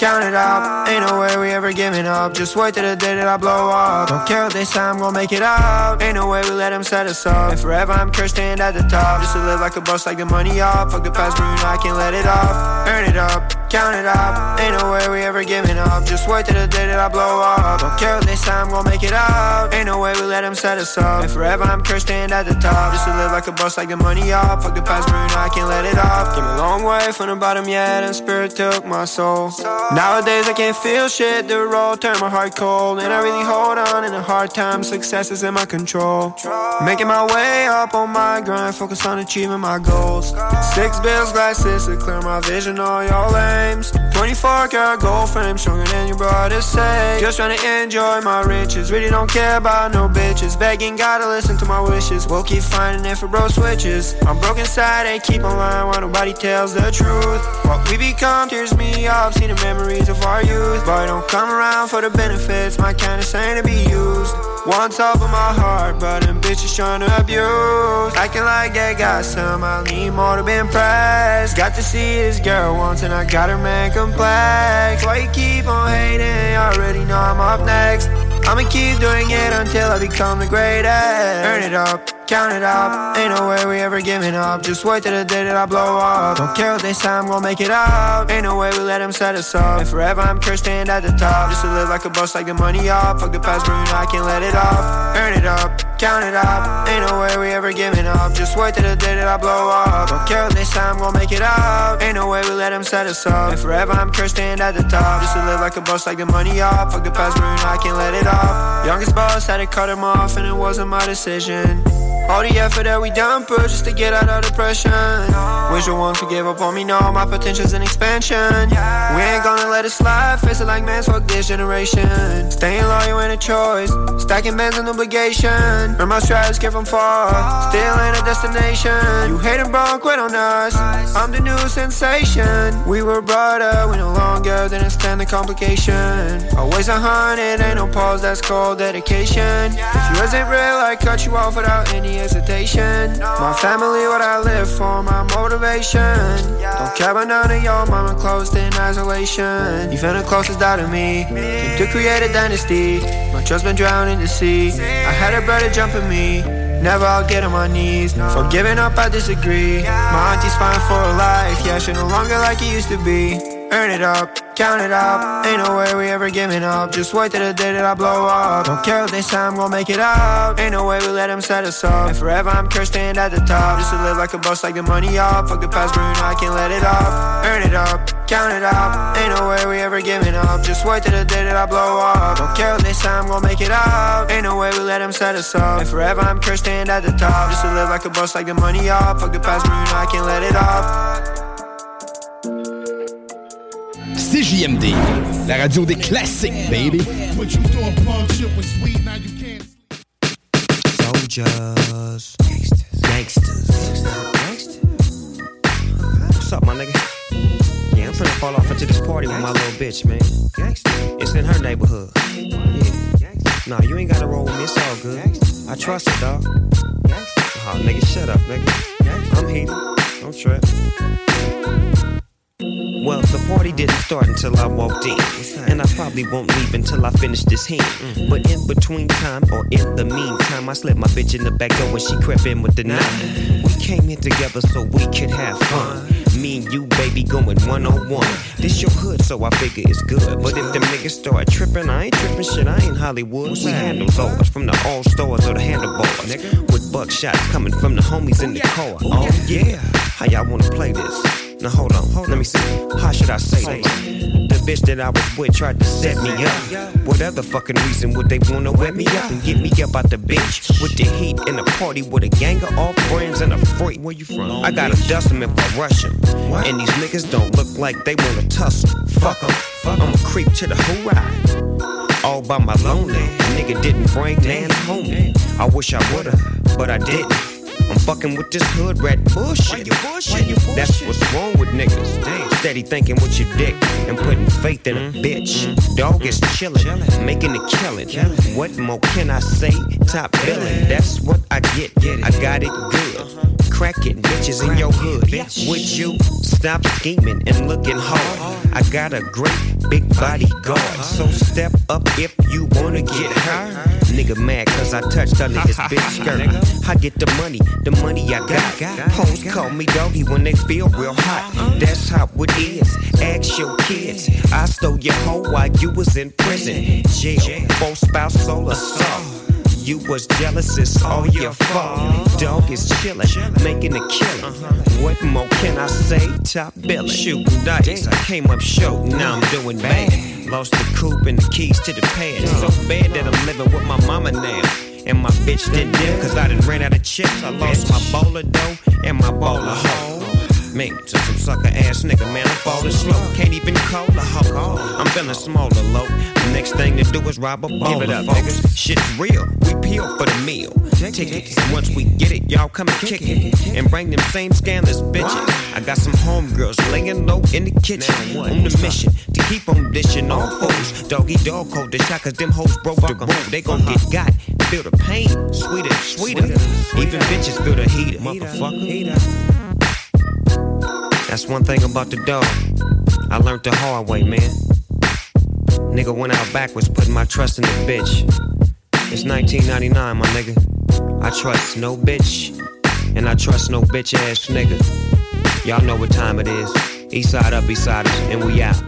[0.00, 0.88] count it up.
[0.88, 2.32] Ain't no way we ever giving up.
[2.32, 4.08] Just wait till the day that I blow up.
[4.08, 6.00] Don't care what they say, I'm gonna make it up.
[6.00, 7.52] Ain't no way we let them set us up.
[7.52, 9.20] And forever I'm cursed stand at the top.
[9.20, 10.90] Just to live like a boss, like the money up.
[10.90, 12.88] Fuck the past, Bruno, I can't let it up.
[12.88, 14.58] Earn it up, count it up.
[14.58, 16.06] Ain't no way we ever giving up.
[16.06, 17.80] Just wait till the day that I blow up.
[17.80, 19.74] Don't care what they say, I'm gonna make it up.
[19.74, 21.24] Ain't no way we let them set us up.
[21.24, 22.94] And forever I'm cursed stand at the top.
[22.94, 24.62] Just to live like a boss, like the money up.
[24.62, 26.34] Fuck the past, Bruno, I can't let it up.
[26.34, 29.52] Came a long way from the bottom, yeah, and spirit took my soul.
[29.94, 33.00] Nowadays I can't feel shit, the road turned my heart cold.
[33.00, 36.34] And I really hold on in a hard time, success is in my control.
[36.84, 40.30] Making my way up on my grind, focus on achieving my goals.
[40.74, 45.84] Six bills, glasses to clear my vision, all your lames 24 karat gold frame, stronger
[45.90, 50.08] than your brother say Just trying to enjoy my riches, really don't care about no
[50.08, 50.58] bitches.
[50.58, 54.14] Begging God to listen to my wishes, we'll keep finding it for bro switches.
[54.26, 57.42] I'm broken side, ain't keep on lying while nobody tells the truth.
[57.64, 60.84] What we become tears me up, see the memories of our youth.
[60.84, 64.34] Boy, don't come around for the benefits, my kind of saying to be used.
[64.66, 68.14] One top of my heart, but them bitches trying to abuse.
[68.16, 71.56] Acting like they got some, I need more to be impressed.
[71.56, 75.04] Got to see this girl once and I got her man complex.
[75.04, 78.08] Why you keep on hating, I already know I'm up next.
[78.46, 81.46] I'ma keep doing it until I become the greatest.
[81.48, 83.18] Earn it up, count it up.
[83.18, 84.62] Ain't no way we ever giving up.
[84.62, 86.38] Just wait till the day that I blow up.
[86.38, 88.30] Don't care what they say, I'm gonna make it out.
[88.30, 89.80] Ain't no way we let them set us up.
[89.80, 91.50] And forever I'm cursed, stand at the top.
[91.50, 93.18] Just to live like a boss, like the money up.
[93.18, 95.16] Fuck the past, Bruno, I can't let it up.
[95.16, 96.88] Earn it up, count it up.
[96.88, 98.32] Ain't no way we ever giving up.
[98.32, 100.08] Just wait till the day that I blow up.
[100.08, 102.00] Don't care what they say, I'm gonna make it up.
[102.00, 103.50] Ain't no way we let them set us up.
[103.50, 105.20] And forever I'm cursed, stand at the top.
[105.22, 106.92] Just to live like a boss, like the money up.
[106.92, 108.86] Fuck the past, Bruno, I can't let it up.
[108.86, 111.82] Youngest boss had to cut him off, and it wasn't my decision.
[112.28, 114.92] All the effort that we done put just to get out of depression.
[115.72, 118.70] Wish the one could give up on me, no, my potential's an expansion.
[118.70, 119.39] We ain't
[119.80, 122.50] let it slide, face it like man's fuck this generation.
[122.50, 125.48] Staying loyal ain't a choice, stacking bands an obligation.
[125.98, 127.32] Earn my stripes, get from far,
[127.70, 128.92] still ain't a destination.
[129.30, 130.76] You hate hating, bro, quit on us.
[131.16, 132.76] I'm the new sensation.
[132.86, 136.44] We were brought up, we no longer didn't stand the complication.
[136.58, 139.72] Always a hundred, ain't no pause, that's called dedication.
[139.72, 143.18] If you wasn't real, I cut you off without any hesitation.
[143.18, 146.20] My family, what I live for, my motivation.
[146.60, 149.69] Don't care about none of y'all, mama closed in isolation.
[149.90, 153.00] You found the closest out of me, came to create a dynasty.
[153.32, 154.72] My trust been drowned in the sea.
[154.72, 156.42] I had a brother jumping me.
[156.82, 158.14] Never I'll get on my knees.
[158.14, 159.82] For giving up, I disagree.
[159.82, 161.64] My auntie's fine for a life.
[161.66, 163.59] Yeah, she no longer like it used to be.
[163.72, 165.46] Earn it up, count it up.
[165.46, 166.90] Ain't no way we ever giving up.
[166.90, 168.66] Just wait till the day that I blow up.
[168.66, 170.58] Don't care what they say, I'm gonna make it up.
[170.58, 172.08] Ain't no way we let them set us up.
[172.08, 173.78] And forever I'm cursed, stand at the top.
[173.78, 175.48] Just to live like a boss, like the money up.
[175.48, 177.46] Fuck the past, Bruno, I can't let it up.
[177.46, 179.16] Earn it up, count it up.
[179.16, 180.64] Ain't no way we ever giving up.
[180.64, 182.38] Just wait till the day that I blow up.
[182.38, 184.32] Don't care what they say, I'm gonna make it up.
[184.32, 185.80] Ain't no way we let them set us up.
[185.80, 187.50] And forever I'm cursed, stand at the top.
[187.50, 189.20] Just to live like a boss, like the money up.
[189.20, 191.49] Fuck the past, Bruno, I can't let it up.
[194.20, 194.94] CJMD,
[195.48, 196.98] la radio des classiques, baby.
[197.36, 199.64] But you thought punk shit was sweet, now you can't.
[201.00, 202.36] Soldiers.
[203.02, 203.66] Gangsters.
[206.26, 206.94] What's up, my nigga?
[207.96, 210.20] Yeah, I'm finna fall off into this party with my little bitch, man.
[211.20, 212.10] It's in her neighborhood.
[212.36, 213.34] Yeah.
[213.66, 215.18] Nah, you ain't gotta roll with me, it's all good.
[215.68, 216.44] I trust it, dog.
[216.46, 218.68] Oh, nigga, shut up, nigga.
[219.38, 219.74] I'm heated.
[220.20, 220.62] Don't trip.
[222.60, 225.18] Well, the party didn't start until I walked in.
[225.70, 228.28] And I probably won't leave until I finish this hand.
[228.28, 231.70] But in between time, or in the meantime, I slipped my bitch in the back
[231.78, 233.22] door when she crept in with the knife.
[233.64, 236.06] We came in together so we could have fun.
[236.38, 238.28] Me and you, baby, going one on one.
[238.58, 240.42] This your hood, so I figure it's good.
[240.42, 243.52] But if the niggas start tripping, I ain't tripping shit, I ain't Hollywood.
[243.52, 246.28] We handle ours from the all stores or the handlebars.
[246.28, 248.98] With buckshots coming from the homies in the oh, car.
[249.02, 249.76] Oh, oh, yeah.
[250.20, 251.39] How y'all wanna play this?
[251.62, 252.58] Now hold on, hold let me see.
[252.98, 253.84] How should I say this?
[254.48, 256.96] The bitch that I was with tried to set me up.
[257.06, 260.08] What other fucking reason would they wanna wet me up and get me up out
[260.08, 263.52] the bitch with the heat in the party with a gang of all friends and
[263.52, 264.00] a freak?
[264.00, 264.64] Where you from?
[264.64, 266.14] I gotta dust them if I rush them.
[266.64, 268.88] And these niggas don't look like they wanna tussle.
[269.20, 269.50] Fuck them.
[269.84, 272.24] I'm a creep to the ride.
[272.24, 273.26] All by my lonely.
[273.56, 275.34] Nigga didn't bring man home.
[275.58, 276.40] I wish I would've,
[276.78, 277.49] but I didn't.
[277.90, 279.88] I'm fucking with this hood rat bullshit.
[279.88, 282.54] That's what's wrong with niggas.
[282.58, 283.74] Steady thinking with your dick
[284.06, 285.18] and putting faith in a mm-hmm.
[285.20, 285.66] bitch.
[285.66, 285.94] Mm-hmm.
[285.96, 288.08] Dog is chillin', making a killing.
[288.56, 289.72] What more can I say?
[290.06, 290.88] Top billing.
[290.88, 291.90] That's what I get.
[292.22, 293.16] I got it good.
[293.16, 293.39] Uh-huh.
[293.80, 295.22] Cracking bitches in your hood.
[295.66, 298.66] Would you stop scheming and looking hard?
[298.74, 299.56] I got a great
[299.88, 301.02] big bodyguard.
[301.02, 303.72] So step up if you wanna get hurt.
[304.12, 306.88] Nigga mad cause I touched under his bitch skirt.
[306.90, 308.60] I get the money, the money I got.
[309.12, 311.50] Hoes call me doggy when they feel real hot.
[311.80, 312.94] That's how it is.
[313.22, 314.28] Ask your kids.
[314.52, 317.02] I stole your hoe while you was in prison.
[317.08, 319.40] Jail, full spouse, soul assault.
[319.90, 322.38] You was jealous, it's all your fault.
[322.38, 324.54] Dog is chillin', making a killing.
[325.02, 326.28] What more can I say?
[326.44, 327.08] Top billing.
[327.08, 330.46] Shooting dice, I came up short, now I'm doing bad.
[330.46, 332.46] Lost the coupe and the keys to the pad.
[332.60, 332.88] So uh.
[332.88, 334.62] bad that I'm living with my mama now.
[335.06, 337.42] And my bitch didn't dip, cause I done ran out of chips.
[337.42, 340.20] I lost my bowler dough and my bowler hoe.
[340.72, 343.20] Man, to some sucker ass nigga, man, I'm falling slow.
[343.34, 344.76] Can't even call a hoe.
[345.00, 346.06] I'm feeling smaller, low.
[346.52, 348.00] Next thing to do is rob a baller.
[348.00, 348.76] Give it up, niggas.
[348.76, 349.46] Shit's real.
[349.60, 350.72] We peel for the meal.
[351.00, 351.56] Tickets.
[351.56, 353.76] And once we get it, y'all come and kick it.
[353.76, 355.74] And bring them same scandalous bitches.
[355.74, 358.14] I got some homegirls laying low in the kitchen.
[358.36, 361.08] On the mission to keep on dishing all fools.
[361.08, 363.50] Doggy dog cold the shot, cause them hoes broke the rule.
[363.50, 364.32] They gon' get got.
[364.68, 365.28] Feel the pain.
[365.52, 366.44] Sweeter, sweeter.
[366.44, 368.18] Even bitches feel the heater.
[368.18, 369.50] Motherfucker.
[371.28, 372.44] That's one thing about the dog.
[373.30, 374.50] I learned the hard way, man.
[375.90, 378.22] Nigga went out backwards, putting my trust in the bitch.
[379.12, 380.54] It's 1999, my nigga.
[381.22, 382.56] I trust no bitch,
[383.16, 384.78] and I trust no bitch ass nigga.
[385.66, 386.72] Y'all know what time it is.
[387.12, 388.80] East side up, east side, and we out.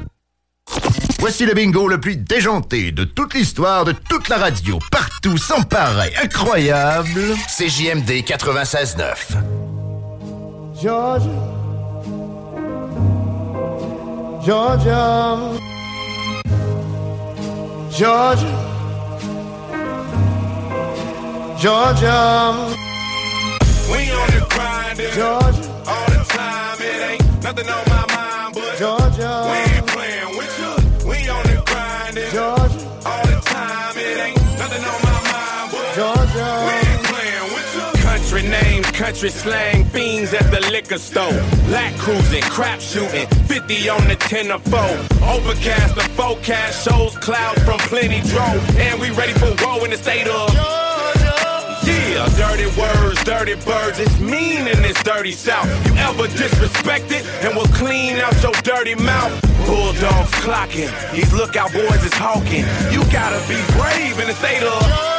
[1.19, 5.63] Voici le bingo le plus déjanté de toute l'histoire de toute la radio, partout, sans
[5.63, 7.35] pareil, incroyable.
[7.49, 9.37] CJMD 96.9.
[10.81, 11.31] Georgia,
[14.45, 15.72] Georgia,
[17.95, 18.47] Georgia,
[21.59, 22.75] Georgia.
[23.93, 26.81] We on the grind, Georgia, all the time.
[26.81, 31.07] It ain't nothing on my mind, but Georgia, we ain't playing with you.
[31.07, 33.97] We on the grind, Georgia, all the time.
[33.99, 36.82] It ain't nothing on my mind, but Georgia.
[38.43, 41.31] Country names, country slang, fiends at the liquor store.
[41.69, 44.81] Lack cruising, crap shooting, 50 on the 10 or 4.
[45.29, 48.79] Overcast, the forecast shows clouds from plenty drove.
[48.79, 50.53] And we ready for woe in the state of.
[51.85, 54.01] Yeah, dirty words, dirty birds.
[54.01, 55.69] It's mean in this dirty south.
[55.87, 59.41] You ever disrespect it and we'll clean out your dirty mouth?
[59.67, 62.65] Bulldogs clocking, these lookout boys is hawking.
[62.91, 65.12] You gotta be brave in the state of.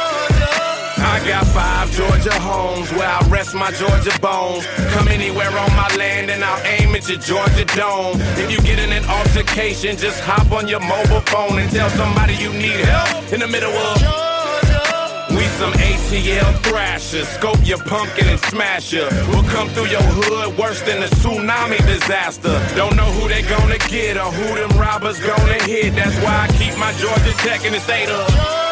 [1.04, 4.66] I got five Georgia homes where I rest my Georgia bones.
[4.94, 8.16] Come anywhere on my land and I'll aim at your Georgia dome.
[8.40, 12.34] If you get in an altercation, just hop on your mobile phone and tell somebody
[12.34, 13.98] you need help in the middle of.
[13.98, 14.34] Georgia.
[15.30, 19.08] We some ATL thrashers, scope your pumpkin and smash ya.
[19.28, 22.54] We'll come through your hood worse than a tsunami disaster.
[22.76, 25.94] Don't know who they gonna get or who them robbers gonna hit.
[25.96, 28.63] That's why I keep my Georgia Tech in the state of.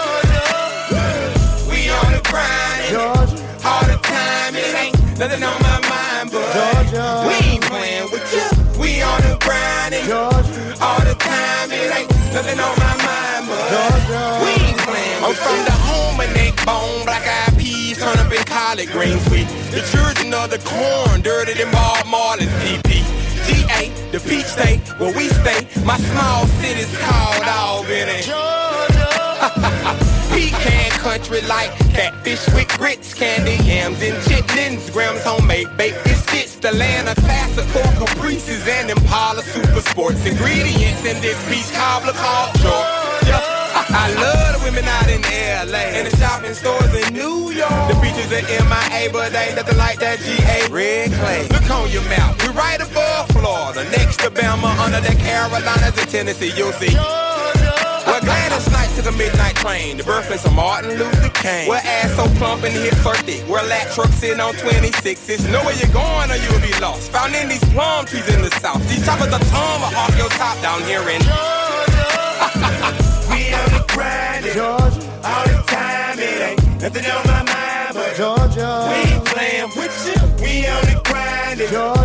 [2.03, 4.55] We on the grind, Georgia, all the time.
[4.57, 7.25] It ain't nothing on my mind, but Georgia.
[7.29, 8.47] we ain't playing with you.
[8.81, 11.71] We on the grind, Georgia, all the time.
[11.71, 14.43] It ain't nothing on my mind, but Georgia.
[14.43, 15.23] we ain't playing.
[15.23, 19.23] I'm from the home of neck bone, black eyed peas, turn up in collard greens
[19.27, 19.47] sweet.
[19.71, 23.07] The children of the corn, dirty than Bob Marley's DP.
[23.47, 25.67] GA, the peach state, where we stay.
[25.85, 28.23] My small city's called Albany.
[30.63, 36.73] Pecan country like catfish with grits, candy yams and chitlins, grams homemade baked biscuits, the
[36.73, 43.41] land of classical caprices and Impala super sports ingredients in this peach cobbler called Georgia.
[43.75, 45.21] I love the women out in
[45.71, 47.83] LA and the shopping stores in New York.
[47.91, 51.49] The beaches in MIA, but they ain't nothing like that GA red clay.
[51.51, 56.09] Look on your map, we right above Florida, next to Bama, under the Carolinas and
[56.09, 56.53] Tennessee.
[56.55, 56.95] You'll see.
[58.07, 58.53] Well, Knight
[59.03, 61.69] took a midnight train, the birthplace of Martin Luther King.
[61.69, 65.51] Where ass so plump and hips so thick, where lat trucks sitting on 26s.
[65.51, 67.11] Know where you're going or you'll be lost.
[67.11, 68.83] Found in these plum trees in the south.
[68.89, 72.09] These choppers are tomahawk your top down here in Georgia.
[73.33, 76.19] We on the grind, Georgia, all the time.
[76.19, 80.21] It ain't nothing on my mind, but Georgia, we ain't playing with you.
[80.45, 82.02] We on the grind, Georgia,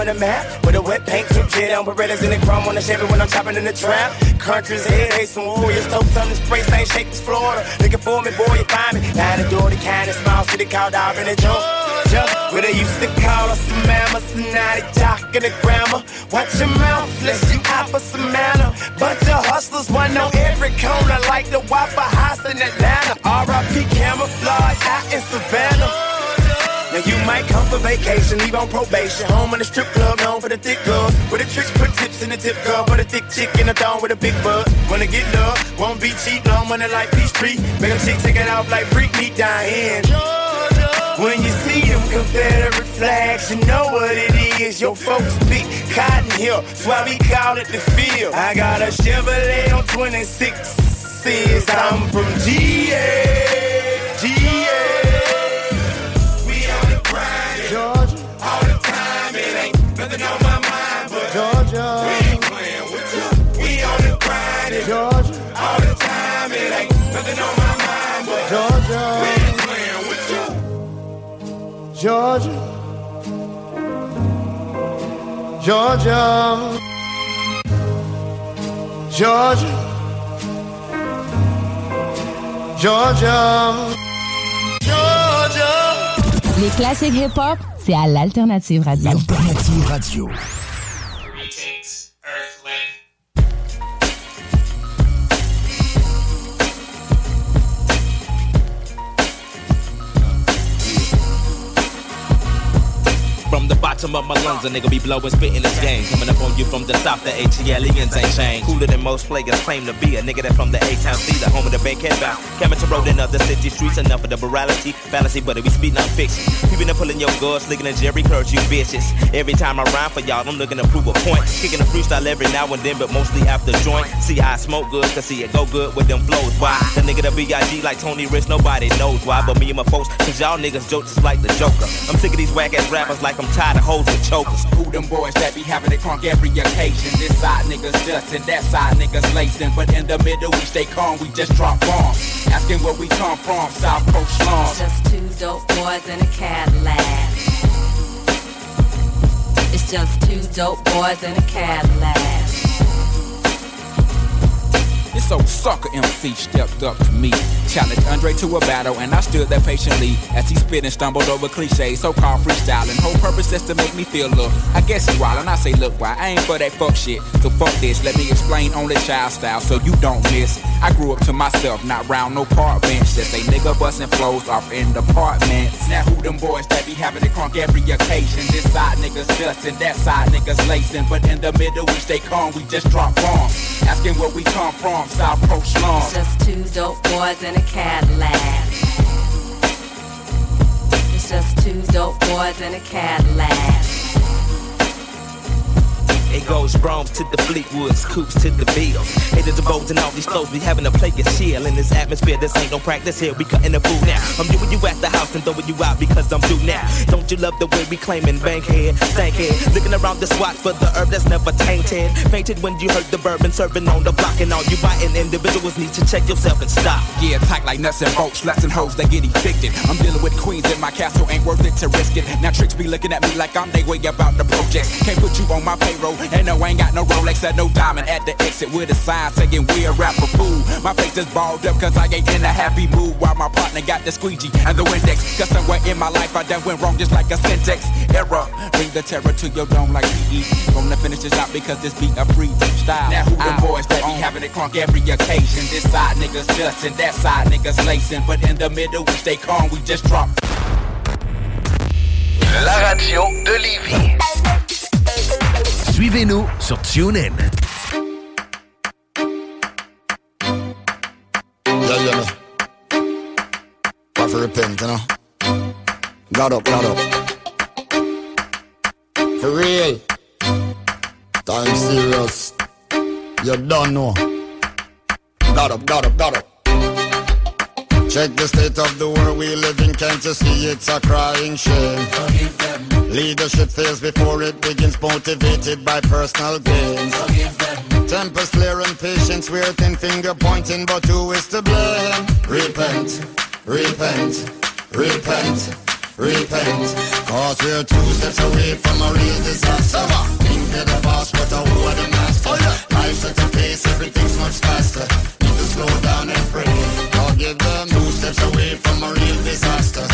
[0.00, 0.64] at the the map.
[0.64, 3.20] With a wet paint, drip jet on Berettas and the chrome on the Chevy when
[3.20, 4.12] I'm chopping in the trap.
[4.38, 7.64] Country's head, hey, some warriors, toast on the spray, same shape as Florida.
[7.80, 9.00] Looking for me, boy, you find me.
[9.12, 11.60] Down the door, the kind of small city called Auburn Jump.
[12.10, 14.20] Jump, where they used to call us some mama,
[14.52, 16.02] now jock in the grammar.
[16.30, 18.70] Watch your mouth, let's you out for some manner.
[18.98, 23.14] Bunch of hustlers, one on every corner, like the Waffle House in Atlanta.
[23.24, 26.03] RIP camouflage out in Savannah.
[26.94, 29.26] Now you might come for vacation, leave on probation.
[29.26, 31.10] Home in the strip club, known for the thick girls.
[31.28, 32.86] With the tricks, put tips in the tip cup.
[32.86, 34.72] Put a thick chick in the thong with a big butt.
[34.88, 37.58] Wanna get love, won't be cheap, no money like Peace Peachtree.
[37.82, 40.02] Make a chick take it off like freak Me here.
[41.18, 44.80] When you see them Confederate flags, you know what it is.
[44.80, 48.34] Your folks pick Cotton Hill, that's why we call it the field.
[48.34, 52.26] I got a Chevrolet on 26 says I'm from.
[52.38, 53.93] GA.
[72.04, 72.50] Georgia,
[75.62, 76.58] Georgia,
[79.10, 79.70] Georgia,
[82.76, 83.72] Georgia,
[84.82, 86.16] Georgia.
[86.60, 89.08] Les classiques hip-hop, c'est à l'Alternative Radio.
[89.08, 90.28] Alternative Radio.
[103.66, 103.76] The
[104.12, 106.04] bottom of my lungs, a nigga be blowing, spitting this game.
[106.04, 108.66] Coming up on you from the south, the ATLiens ain't changed.
[108.66, 110.16] Cooler than most players claim to be.
[110.16, 112.42] A nigga that from the A-Town C, the home of the Bankhead bound.
[112.60, 115.94] Coming to road in other city streets, enough of the morality, fallacy, but we speak
[115.94, 116.44] non fiction.
[116.68, 119.04] People that pulling your guards, looking at Jheri Curls, you bitches.
[119.32, 121.44] Every time I rhyme for y'all, I'm looking to prove a point.
[121.60, 124.06] Kicking a freestyle every now and then, but mostly after joint.
[124.20, 126.52] See, I smoke good, cause see it go good with them flows.
[126.60, 126.76] Why?
[126.94, 127.80] The nigga the B.I.G.
[127.82, 131.04] like Tony Rich, nobody knows why, but me and my folks, cause y'all niggas joke
[131.04, 131.88] just like the Joker.
[132.10, 134.64] I'm sick of these whack ass rappers like I'm tired of hoes with chokers.
[134.74, 137.18] Who them boys that be having it crunk every occasion?
[137.18, 139.72] This side niggas dustin', that side niggas lacing.
[139.76, 142.46] But in the middle, we stay calm, we just drop bombs.
[142.48, 144.40] Asking where we come from, South Coast.
[144.78, 146.98] Just two dope boys in a Cadillac.
[149.74, 152.43] It's just two dope boys in a Cadillac.
[155.32, 157.30] Old sucker MC stepped up to me,
[157.66, 161.28] challenged Andre to a battle, and I stood there patiently as he spit and stumbled
[161.28, 162.96] over cliches, so-called freestyling.
[163.00, 164.52] Whole purpose just to make me feel look.
[164.74, 167.22] I guess he wild, and I say, look, why I ain't for that fuck shit.
[167.42, 170.62] So fuck this, let me explain on the child style so you don't miss.
[170.84, 173.14] I grew up to myself, not round no park bench.
[173.14, 175.88] Just a nigga busting flows off in the apartments.
[175.88, 178.44] Now who them boys that be having it crunk every occasion?
[178.52, 182.52] This side niggas dustin', that side niggas lacing, but in the middle we stay calm,
[182.54, 183.82] we just drop bombs.
[183.84, 186.12] Asking where we come from, South Coast slums.
[186.12, 188.68] Just two dope boys in a Cadillac.
[191.14, 194.23] It's just two dope boys in a Cadillac.
[196.34, 199.06] It goes Rome to the Fleetwoods, coops to the Beatles.
[199.30, 201.92] Haters and bows and all these flows, we having a play and chill in this
[201.92, 202.36] atmosphere.
[202.36, 204.18] This ain't no practice here, we cutting the food now.
[204.38, 206.82] I'm doing you at the house and throwing you out because I'm due now.
[207.06, 209.74] Don't you love the way we claiming bankhead, stankhead?
[209.74, 212.10] Looking around the swat for the herb that's never tainted.
[212.34, 215.78] Fainted when you heard the bourbon serving on the block and all you biting individuals
[215.78, 216.98] need to check yourself and stop.
[217.22, 219.70] Yeah, tight like nuts and bolts, less than hoes that get evicted.
[219.86, 222.26] I'm dealing with queens in my castle, ain't worth it to risk it.
[222.42, 224.90] Now tricks be looking at me like I'm they way about the project.
[225.06, 227.68] Can't put you on my payroll, and no, I ain't got no Rolex or no
[227.70, 230.62] diamond at the exit with a sign saying we're a rapper fool.
[230.82, 233.80] My face is balled up cause I ain't in a happy mood while my partner
[233.80, 235.38] got the squeegee and the Windex.
[235.38, 238.46] Cause somewhere in my life I done went wrong just like a syntax error.
[238.72, 240.72] Bring the terror to your dome like PE.
[240.72, 242.52] Gonna finish this out because this beat a free
[242.82, 243.10] style.
[243.10, 245.64] Now who the boys that be having it crunk every occasion?
[245.68, 248.22] This side niggas dustin', that side niggas lacing.
[248.26, 250.28] But in the middle we stay calm, we just drop.
[252.64, 254.63] La radio de Lévis.
[256.04, 257.32] Suivez-nous sur TuneIn.
[261.66, 262.24] Yeah, yeah, me.
[264.18, 265.00] Have to repent, you know.
[266.34, 266.98] God up, God up.
[269.40, 269.98] For real.
[271.46, 272.52] Time serious.
[273.42, 274.12] You don't know.
[275.54, 276.53] God up, God up, God up.
[278.14, 281.56] Check the state of the world we live in, can't you see it's a crying
[281.56, 281.98] shame?
[283.10, 287.10] Leadership fails before it begins, motivated by personal gains.
[288.06, 292.22] Tempers flare and patience weird finger pointing, but who is to blame?
[292.46, 293.18] Repent,
[293.66, 294.46] repent,
[294.94, 295.58] repent,
[296.14, 296.86] repent.
[297.26, 300.06] Cause we're two steps away from a real disaster.
[300.46, 302.94] Think they're the boss, but who are the master?
[302.94, 305.02] Life's at a pace, everything's much faster.
[305.42, 307.13] Need to slow down and pray.
[307.34, 310.06] Forgive them two steps away from a real disaster.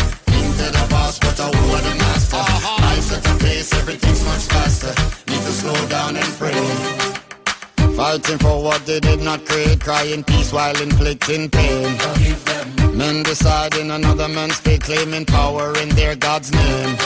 [0.57, 2.37] They're the boss, but who are the master?
[2.81, 4.89] Life's at a pace, everything's much faster.
[5.29, 7.93] Need to slow down and pray.
[7.95, 11.95] Fighting for what they did not create, crying peace while inflicting pain.
[12.97, 16.97] Men deciding another man's fate, claiming power in their God's name.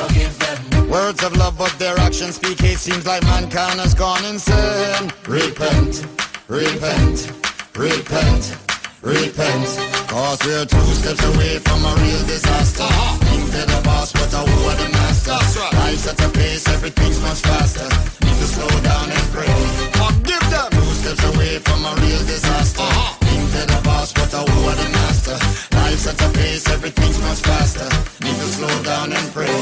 [0.90, 2.78] Words of love, but their actions speak hate.
[2.78, 5.12] Seems like mankind has gone insane.
[5.28, 6.06] Repent,
[6.48, 7.34] repent,
[7.76, 8.65] repent,
[9.06, 9.70] repent.
[10.10, 12.88] Cause we're two steps away from a real disaster.
[13.30, 15.38] Think they're the boss, but who are the master?
[15.78, 17.88] Life's at a pace, everything's much faster.
[18.26, 19.54] Need to slow down and pray.
[20.02, 20.70] Forgive them.
[20.72, 22.90] Two steps away from a real disaster.
[23.26, 25.38] Think they're the boss, but who are the master?
[25.78, 27.90] Life's at a pace, everything's much faster.
[28.26, 29.56] Need to slow down and pray.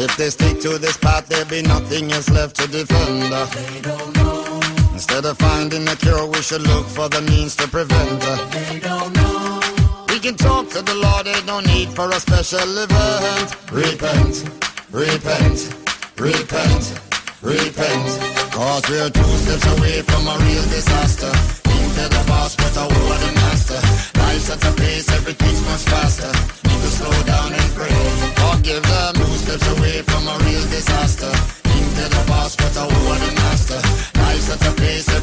[0.00, 4.37] If they stick to this path, there'll be nothing else left to defend.
[4.98, 8.20] Instead of finding a cure, we should look for the means to prevent.
[8.20, 8.38] her.
[8.50, 9.60] They don't know.
[10.08, 13.48] We can talk to the Lord, there's no need for a special event.
[13.70, 14.34] Repent,
[14.90, 15.58] repent,
[16.18, 16.82] repent,
[17.42, 18.08] repent.
[18.50, 21.30] Cause we're two steps away from a real disaster.
[21.62, 23.78] Think they're the boss, but who are the master?
[24.18, 26.32] Life's at a pace, everything's much faster.
[26.66, 28.02] Need to slow down and pray.
[28.42, 31.30] Forgive them, two steps away from a real disaster.
[31.70, 33.87] Think they're the boss, but who are the master?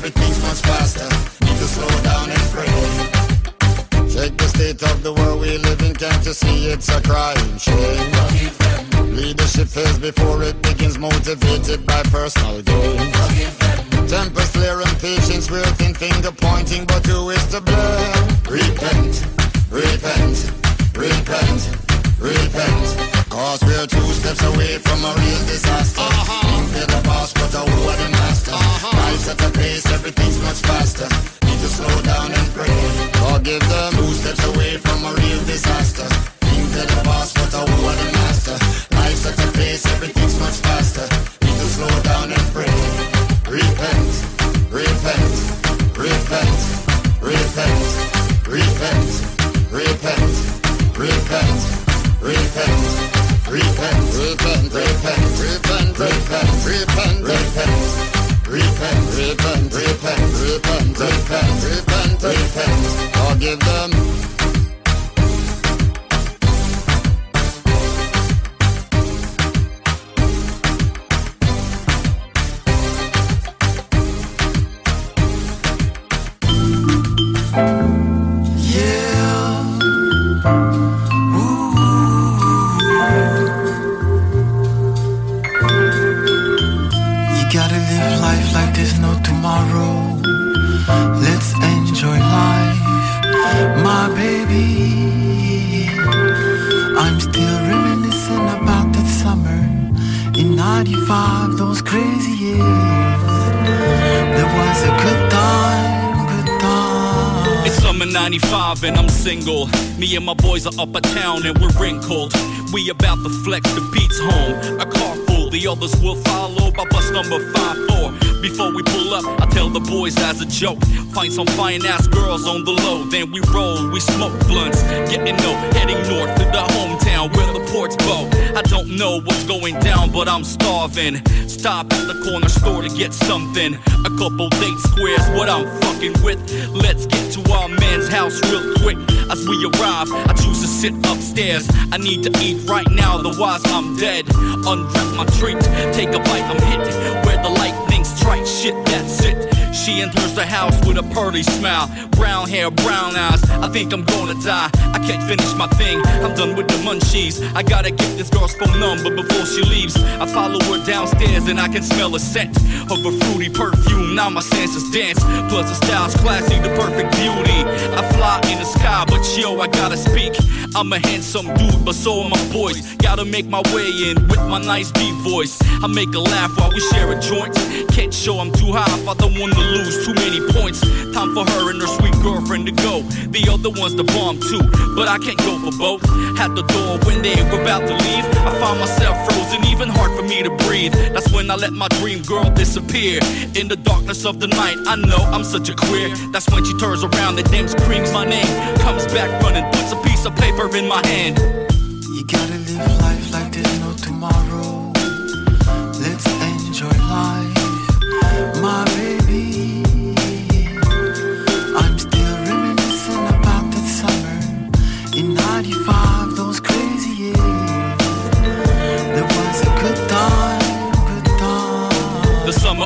[0.06, 1.10] At everything's much faster.
[1.46, 2.70] Need to slow down and pray.
[4.14, 7.58] Check the state of the world we live in, can't you see it's a crying
[7.58, 9.16] shame?
[9.16, 13.00] Leadership fails before it begins, motivated by personal gain.
[14.06, 18.30] Temper flare and patience, working finger pointing, but who is to blame?
[18.46, 19.26] Repent,
[19.72, 20.38] repent,
[20.94, 21.62] repent,
[22.20, 22.86] repent.
[23.30, 26.02] Cause we're two steps away from a real disaster.
[26.02, 26.45] Uh-huh.
[29.28, 29.36] Uh-huh.
[29.36, 31.10] Life's at a pace, everything's much faster.
[31.46, 32.70] Need to slow down and pray.
[33.26, 36.06] Forgive them, two steps away from a real disaster.
[36.46, 38.54] Think they're the boss, but who are the master?
[38.94, 41.10] Life's at a pace, everything's much faster.
[41.42, 42.70] Need to slow down and pray.
[43.50, 44.14] Repent,
[44.70, 45.34] repent,
[45.98, 46.62] repent, repent,
[47.26, 47.82] repent,
[48.46, 49.10] repent,
[49.74, 50.34] repent,
[50.94, 51.62] repent,
[52.22, 52.86] repent,
[53.50, 54.74] repent, repent,
[55.42, 57.75] repent, repent, repent, repent,
[60.56, 64.25] repent, repent, repent, repent, forgive them.
[113.26, 114.54] To flex the beats home.
[114.80, 118.40] A car full, the others will follow by bus number 5-4.
[118.40, 120.78] Before we pull up, I tell the boys as a joke.
[121.12, 123.04] Find some fine ass girls on the low.
[123.06, 124.84] Then we roll, we smoke blunts.
[125.10, 128.30] Getting low, heading north to the hometown where the ports bow.
[128.54, 131.26] I don't know what's going down, but I'm starving.
[131.50, 133.74] Stop at the corner store to get something.
[134.06, 136.38] A couple date squares, what I'm fucking with.
[136.70, 139.00] Let's get to our man's house real quick.
[139.36, 141.68] As we arrive, I choose to sit upstairs.
[141.92, 144.24] I need to eat right now, otherwise I'm dead.
[144.34, 145.60] Unwrap my treat,
[145.92, 146.80] take a bite, I'm hit.
[147.26, 149.05] Where the lightning strikes, shit, that's it.
[149.86, 151.88] She enters the house with a pearly smile.
[152.10, 153.44] Brown hair, brown eyes.
[153.52, 154.72] I think I'm gonna die.
[154.82, 156.02] I can't finish my thing.
[156.26, 157.38] I'm done with the munchies.
[157.54, 159.96] I gotta get this girl's phone number before she leaves.
[159.96, 162.58] I follow her downstairs and I can smell a scent
[162.90, 164.16] of a fruity perfume.
[164.16, 165.20] Now my senses dance.
[165.50, 167.60] Plus the style's classy, the perfect beauty.
[167.94, 170.34] I fly in the sky, but yo, I gotta speak.
[170.74, 172.96] I'm a handsome dude, but so are my boys.
[172.96, 175.62] Gotta make my way in with my nice deep voice.
[175.84, 177.56] I make a laugh while we share a joint.
[177.90, 180.80] Can't show I'm too high if I don't wanna lose too many points.
[181.12, 183.02] Time for her and her sweet girlfriend to go.
[183.36, 184.64] The other one's the bomb too,
[184.96, 186.04] but I can't go for both.
[186.40, 190.16] At the door when they were about to leave, I found myself frozen, even hard
[190.16, 190.94] for me to breathe.
[191.14, 193.20] That's when I let my dream girl disappear.
[193.60, 196.10] In the darkness of the night, I know I'm such a queer.
[196.32, 198.52] That's when she turns around and then screams my name.
[198.80, 201.38] Comes back running, puts a piece of paper in my hand.
[202.16, 204.75] You gotta live life like there's no tomorrow.
[216.56, 216.95] was crazy.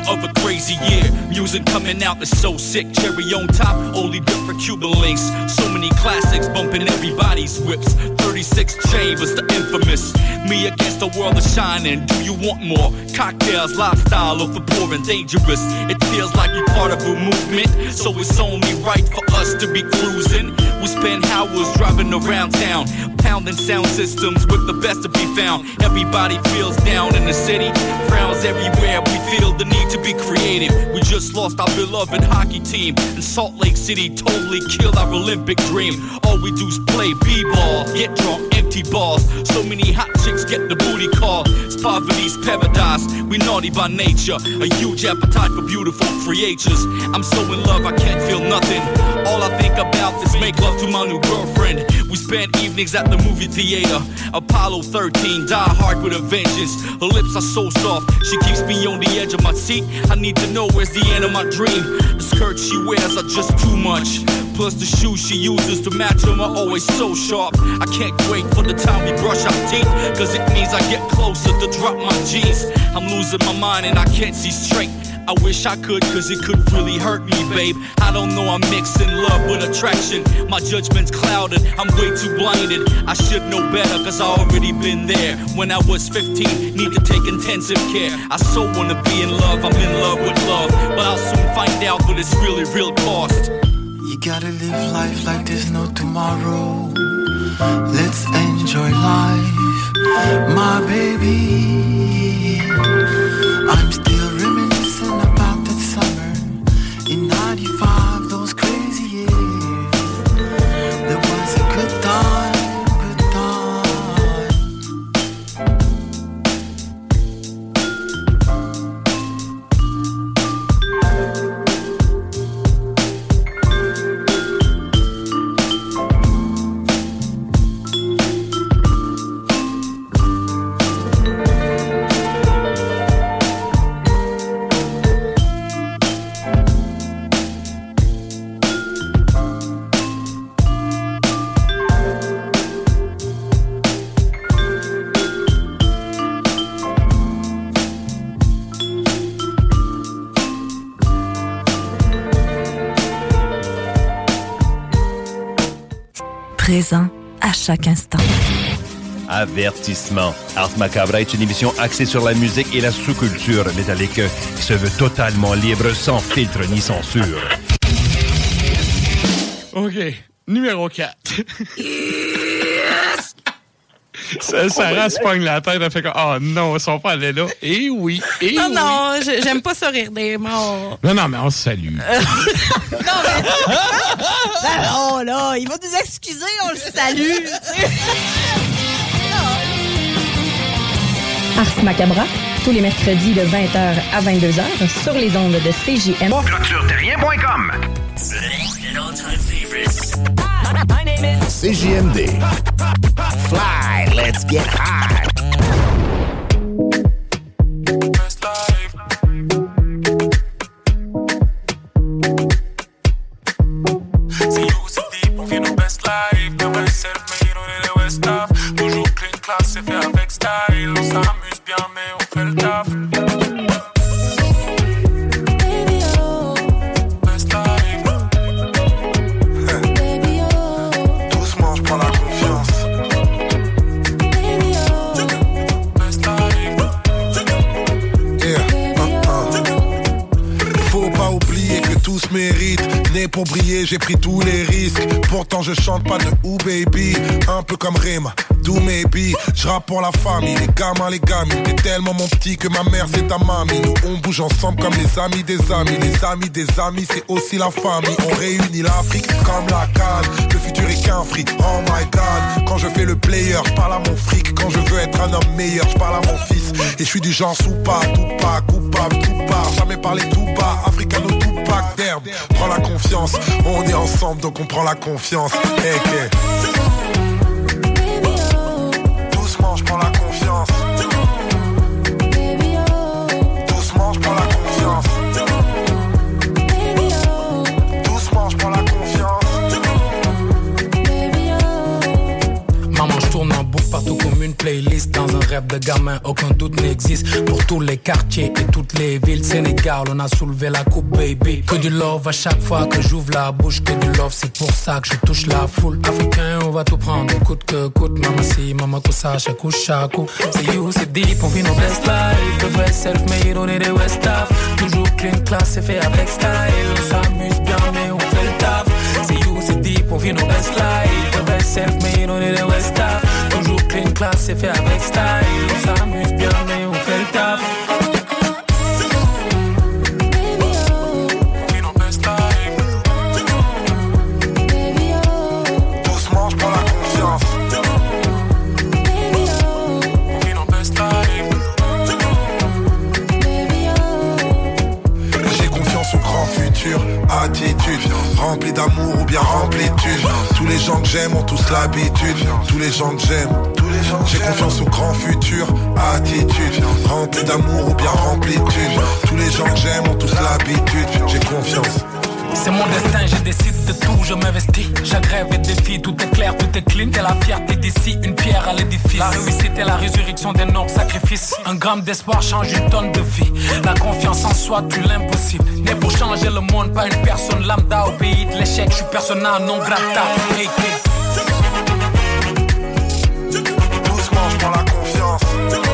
[0.08, 1.10] Of a crazy year.
[1.28, 2.92] Music coming out is so sick.
[2.92, 5.22] Cherry on top, only for Cuban links.
[5.48, 7.94] So many classics bumping everybody's whips.
[8.24, 10.14] 36 chambers, the infamous.
[10.48, 12.06] Me against the world is shining.
[12.06, 12.92] Do you want more?
[13.14, 15.60] Cocktails, lifestyle the poor and dangerous.
[15.90, 17.92] It feels like you're part of a movement.
[17.92, 20.56] So it's only right for us to be cruising.
[20.80, 22.86] We spend hours driving around town,
[23.18, 25.68] pounding sound systems with the best to be found.
[25.82, 27.70] Everybody feels down in the city,
[28.08, 29.00] frowns everywhere.
[29.00, 30.72] We feel the need to be creative.
[30.92, 35.58] We just lost our beloved hockey team, and Salt Lake City totally killed our Olympic
[35.68, 35.94] dream.
[36.24, 39.26] All we do is play b-ball, get drunk, empty balls.
[39.48, 41.42] So many hot chicks get the booty call.
[41.66, 43.04] It's poverty's paradise.
[43.22, 46.84] We naughty by nature, a huge appetite for beautiful creatures.
[47.12, 48.82] I'm so in love, I can't feel nothing.
[49.26, 51.84] All I think about is make love to my new girlfriend.
[52.08, 53.98] We spend evenings at the movie theater.
[54.34, 56.74] Apollo 13, die hard with a vengeance.
[57.00, 59.82] Her lips are so soft, she keeps me on the edge of my seat.
[60.10, 61.82] I need to know where's the end of my dream.
[62.18, 64.39] The skirts she wears are just too much.
[64.60, 67.54] Plus the shoes she uses to match them are always so sharp.
[67.80, 69.88] I can't wait for the time we brush our teeth,
[70.18, 72.66] cause it means I get closer to drop my jeans.
[72.92, 74.90] I'm losing my mind and I can't see straight.
[75.26, 77.74] I wish I could, cause it could really hurt me, babe.
[78.02, 80.24] I don't know, I'm mixing love with attraction.
[80.50, 82.84] My judgment's clouded, I'm way too blinded.
[83.08, 85.38] I should know better, cause I already been there.
[85.56, 88.12] When I was 15, need to take intensive care.
[88.30, 90.68] I so wanna be in love, I'm in love with love.
[90.68, 93.50] But I'll soon find out what it's really, real cost.
[94.20, 96.92] Gotta live life like there's no tomorrow.
[97.88, 99.94] Let's enjoy life,
[100.54, 101.79] my baby.
[157.70, 158.18] Chaque instant.
[159.28, 160.34] Avertissement.
[160.56, 164.20] Ars Macabra est une émission axée sur la musique et la sous-culture métallique
[164.56, 167.40] qui se veut totalement libre, sans filtre ni censure.
[169.74, 169.94] OK.
[170.48, 171.14] Numéro 4.
[174.40, 177.32] Ça, Sarah se pogne la tête, elle fait comme Oh non, ils sont pas allés
[177.32, 177.46] là.
[177.62, 178.74] Eh oui, eh non, oui.
[178.74, 180.98] non, je- j'aime pas ça rire des morts.
[181.02, 181.96] Non, non, mais on se salue.
[184.94, 187.46] oh là, il va nous excuser, on le salue.
[191.58, 192.24] Ars Macabra,
[192.64, 196.32] tous les mercredis de 20h à 22h sur les ondes de CJM.
[196.46, 197.72] Clôtureterrien.com
[201.60, 202.26] CJMD.
[203.48, 205.26] Fly, let's get high.
[214.38, 216.50] C'est you, c'est deep, on vit nos best life.
[216.58, 218.50] Never self-made, on est les West Off.
[218.74, 220.94] Toujours clean class, c'est fait avec style.
[220.96, 221.39] On s'amuse
[243.40, 245.00] pour briller, j'ai pris tous les risques.
[245.30, 247.16] Pourtant, je chante pas de ou baby.
[247.48, 249.34] Un peu comme Rima, do maybe.
[249.54, 251.62] Je pour la famille, les gamins, les gamines.
[251.62, 253.80] T'es tellement mon petit que ma mère c'est ta mamie.
[253.82, 255.96] Nous on bouge ensemble comme les amis des amis.
[256.02, 258.16] Les amis des amis, c'est aussi la famille.
[258.30, 260.30] On réunit l'Afrique comme la canne.
[260.52, 262.66] Le futur est qu'un fric, oh my god.
[262.66, 264.54] Quand je fais le player, je parle à mon fric.
[264.54, 266.72] Quand je veux être un homme meilleur, je parle à mon fils.
[266.98, 269.72] Et je suis du genre sous pas, tout pas, coupable, tout part.
[269.78, 271.28] Jamais parler tout bas, africano
[271.70, 272.22] pack.
[272.54, 275.52] Prends la confiance, on est ensemble donc on prend la confiance.
[275.78, 277.29] Hey, hey.
[295.70, 297.44] De gamin, aucun doute n'existe.
[297.44, 301.62] Pour tous les quartiers et toutes les villes, Sénégal, on a soulevé la coupe, baby.
[301.62, 303.82] Que du love à chaque fois que j'ouvre la bouche.
[303.82, 305.98] Que du love, c'est pour ça que je touche la foule.
[306.08, 308.18] Africain, on va tout prendre, coûte que coûte.
[308.18, 308.74] Maman, si,
[309.38, 310.26] chaque coup, chaque coup.
[310.50, 312.62] C'est you, c'est deep, on vit nos best life.
[312.62, 314.48] Le vrai self-made, on est des West Af.
[314.76, 316.48] Toujours clean, class, c'est fait avec style.
[316.92, 318.86] On s'amuse bien, mais on fait le taf.
[319.26, 321.39] C'est you, c'est deep, on vit nos best life.
[321.60, 323.00] Vrai self-made, on est des West.
[323.50, 325.20] Toujours clean, class, c'est fait avec style.
[325.68, 327.79] On s'amuse bien, mais on fait le taf.
[348.40, 350.56] Rempli d'amour ou bien rempli de.
[350.56, 352.36] Tous les gens que j'aime ont tous l'habitude.
[352.68, 353.50] Tous les gens que j'aime.
[354.26, 355.66] J'ai confiance au grand futur,
[356.14, 356.82] attitude.
[357.06, 359.00] Rempli d'amour ou bien rempli de thunes.
[359.28, 361.08] Tous les gens que j'aime ont tous l'habitude.
[361.26, 362.04] J'ai confiance.
[362.54, 364.86] C'est mon destin, je décide de tout, je m'investis.
[365.02, 367.10] J'agrève et défie, tout est clair, tout est clean.
[367.10, 369.18] T'es la fierté d'ici, une pierre à l'édifice.
[369.18, 371.54] La réussite est la résurrection des nobles sacrifices.
[371.66, 373.52] Un gramme d'espoir change une tonne de vie.
[373.84, 375.64] La confiance en soi, tu l'impossible.
[375.84, 378.88] Né pour changer le monde, pas une personne lambda au pays de l'échec.
[378.90, 380.24] Je suis persona non grata.
[380.56, 380.94] Hey, hey.
[384.04, 385.89] Doucement, je prends la confiance.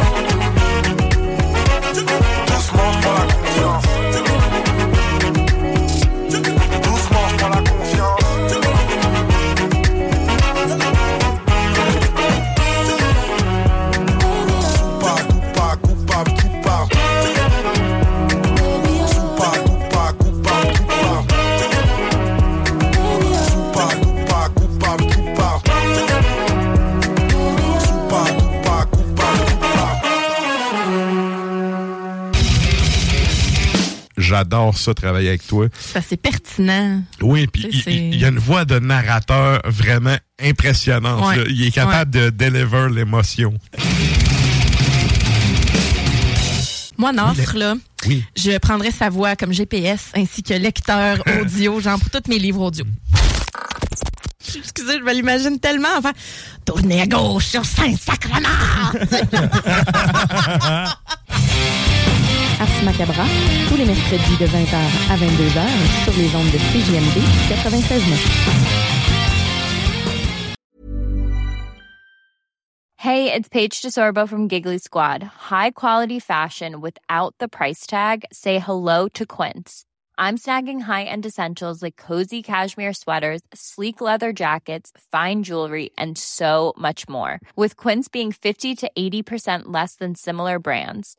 [34.49, 35.67] J'adore ça, travailler avec toi.
[35.77, 37.03] C'est assez pertinent.
[37.21, 41.27] Oui, puis il, c'est- y a une voix de narrateur vraiment impressionnante.
[41.37, 41.45] Ouais.
[41.49, 43.53] Il est capable de deliver l'émotion.
[46.97, 47.75] Moi, en offre, là,
[48.07, 48.25] Oui.
[48.37, 52.61] je prendrais sa voix comme GPS ainsi que lecteur audio, genre pour tous mes livres
[52.61, 52.85] audio.
[54.57, 55.89] Excusez, je me l'imagine tellement.
[55.99, 56.13] Enfin,
[56.65, 58.47] tournez à gauche sur Saint-Sacrement!
[62.59, 63.27] Ars Macabra,
[63.69, 64.77] tous les mercredis de 20h
[65.11, 65.61] à 22h
[66.05, 68.17] sur les ondes de CJMD 96.9.
[72.97, 75.23] Hey, it's Paige DeSorbo from Giggly Squad.
[75.23, 78.25] High quality fashion without the price tag.
[78.33, 79.85] Say hello to Quince.
[80.17, 86.73] I'm snagging high-end essentials like cozy cashmere sweaters, sleek leather jackets, fine jewelry, and so
[86.79, 87.39] much more.
[87.55, 91.19] With Quince being 50 to 80% less than similar brands.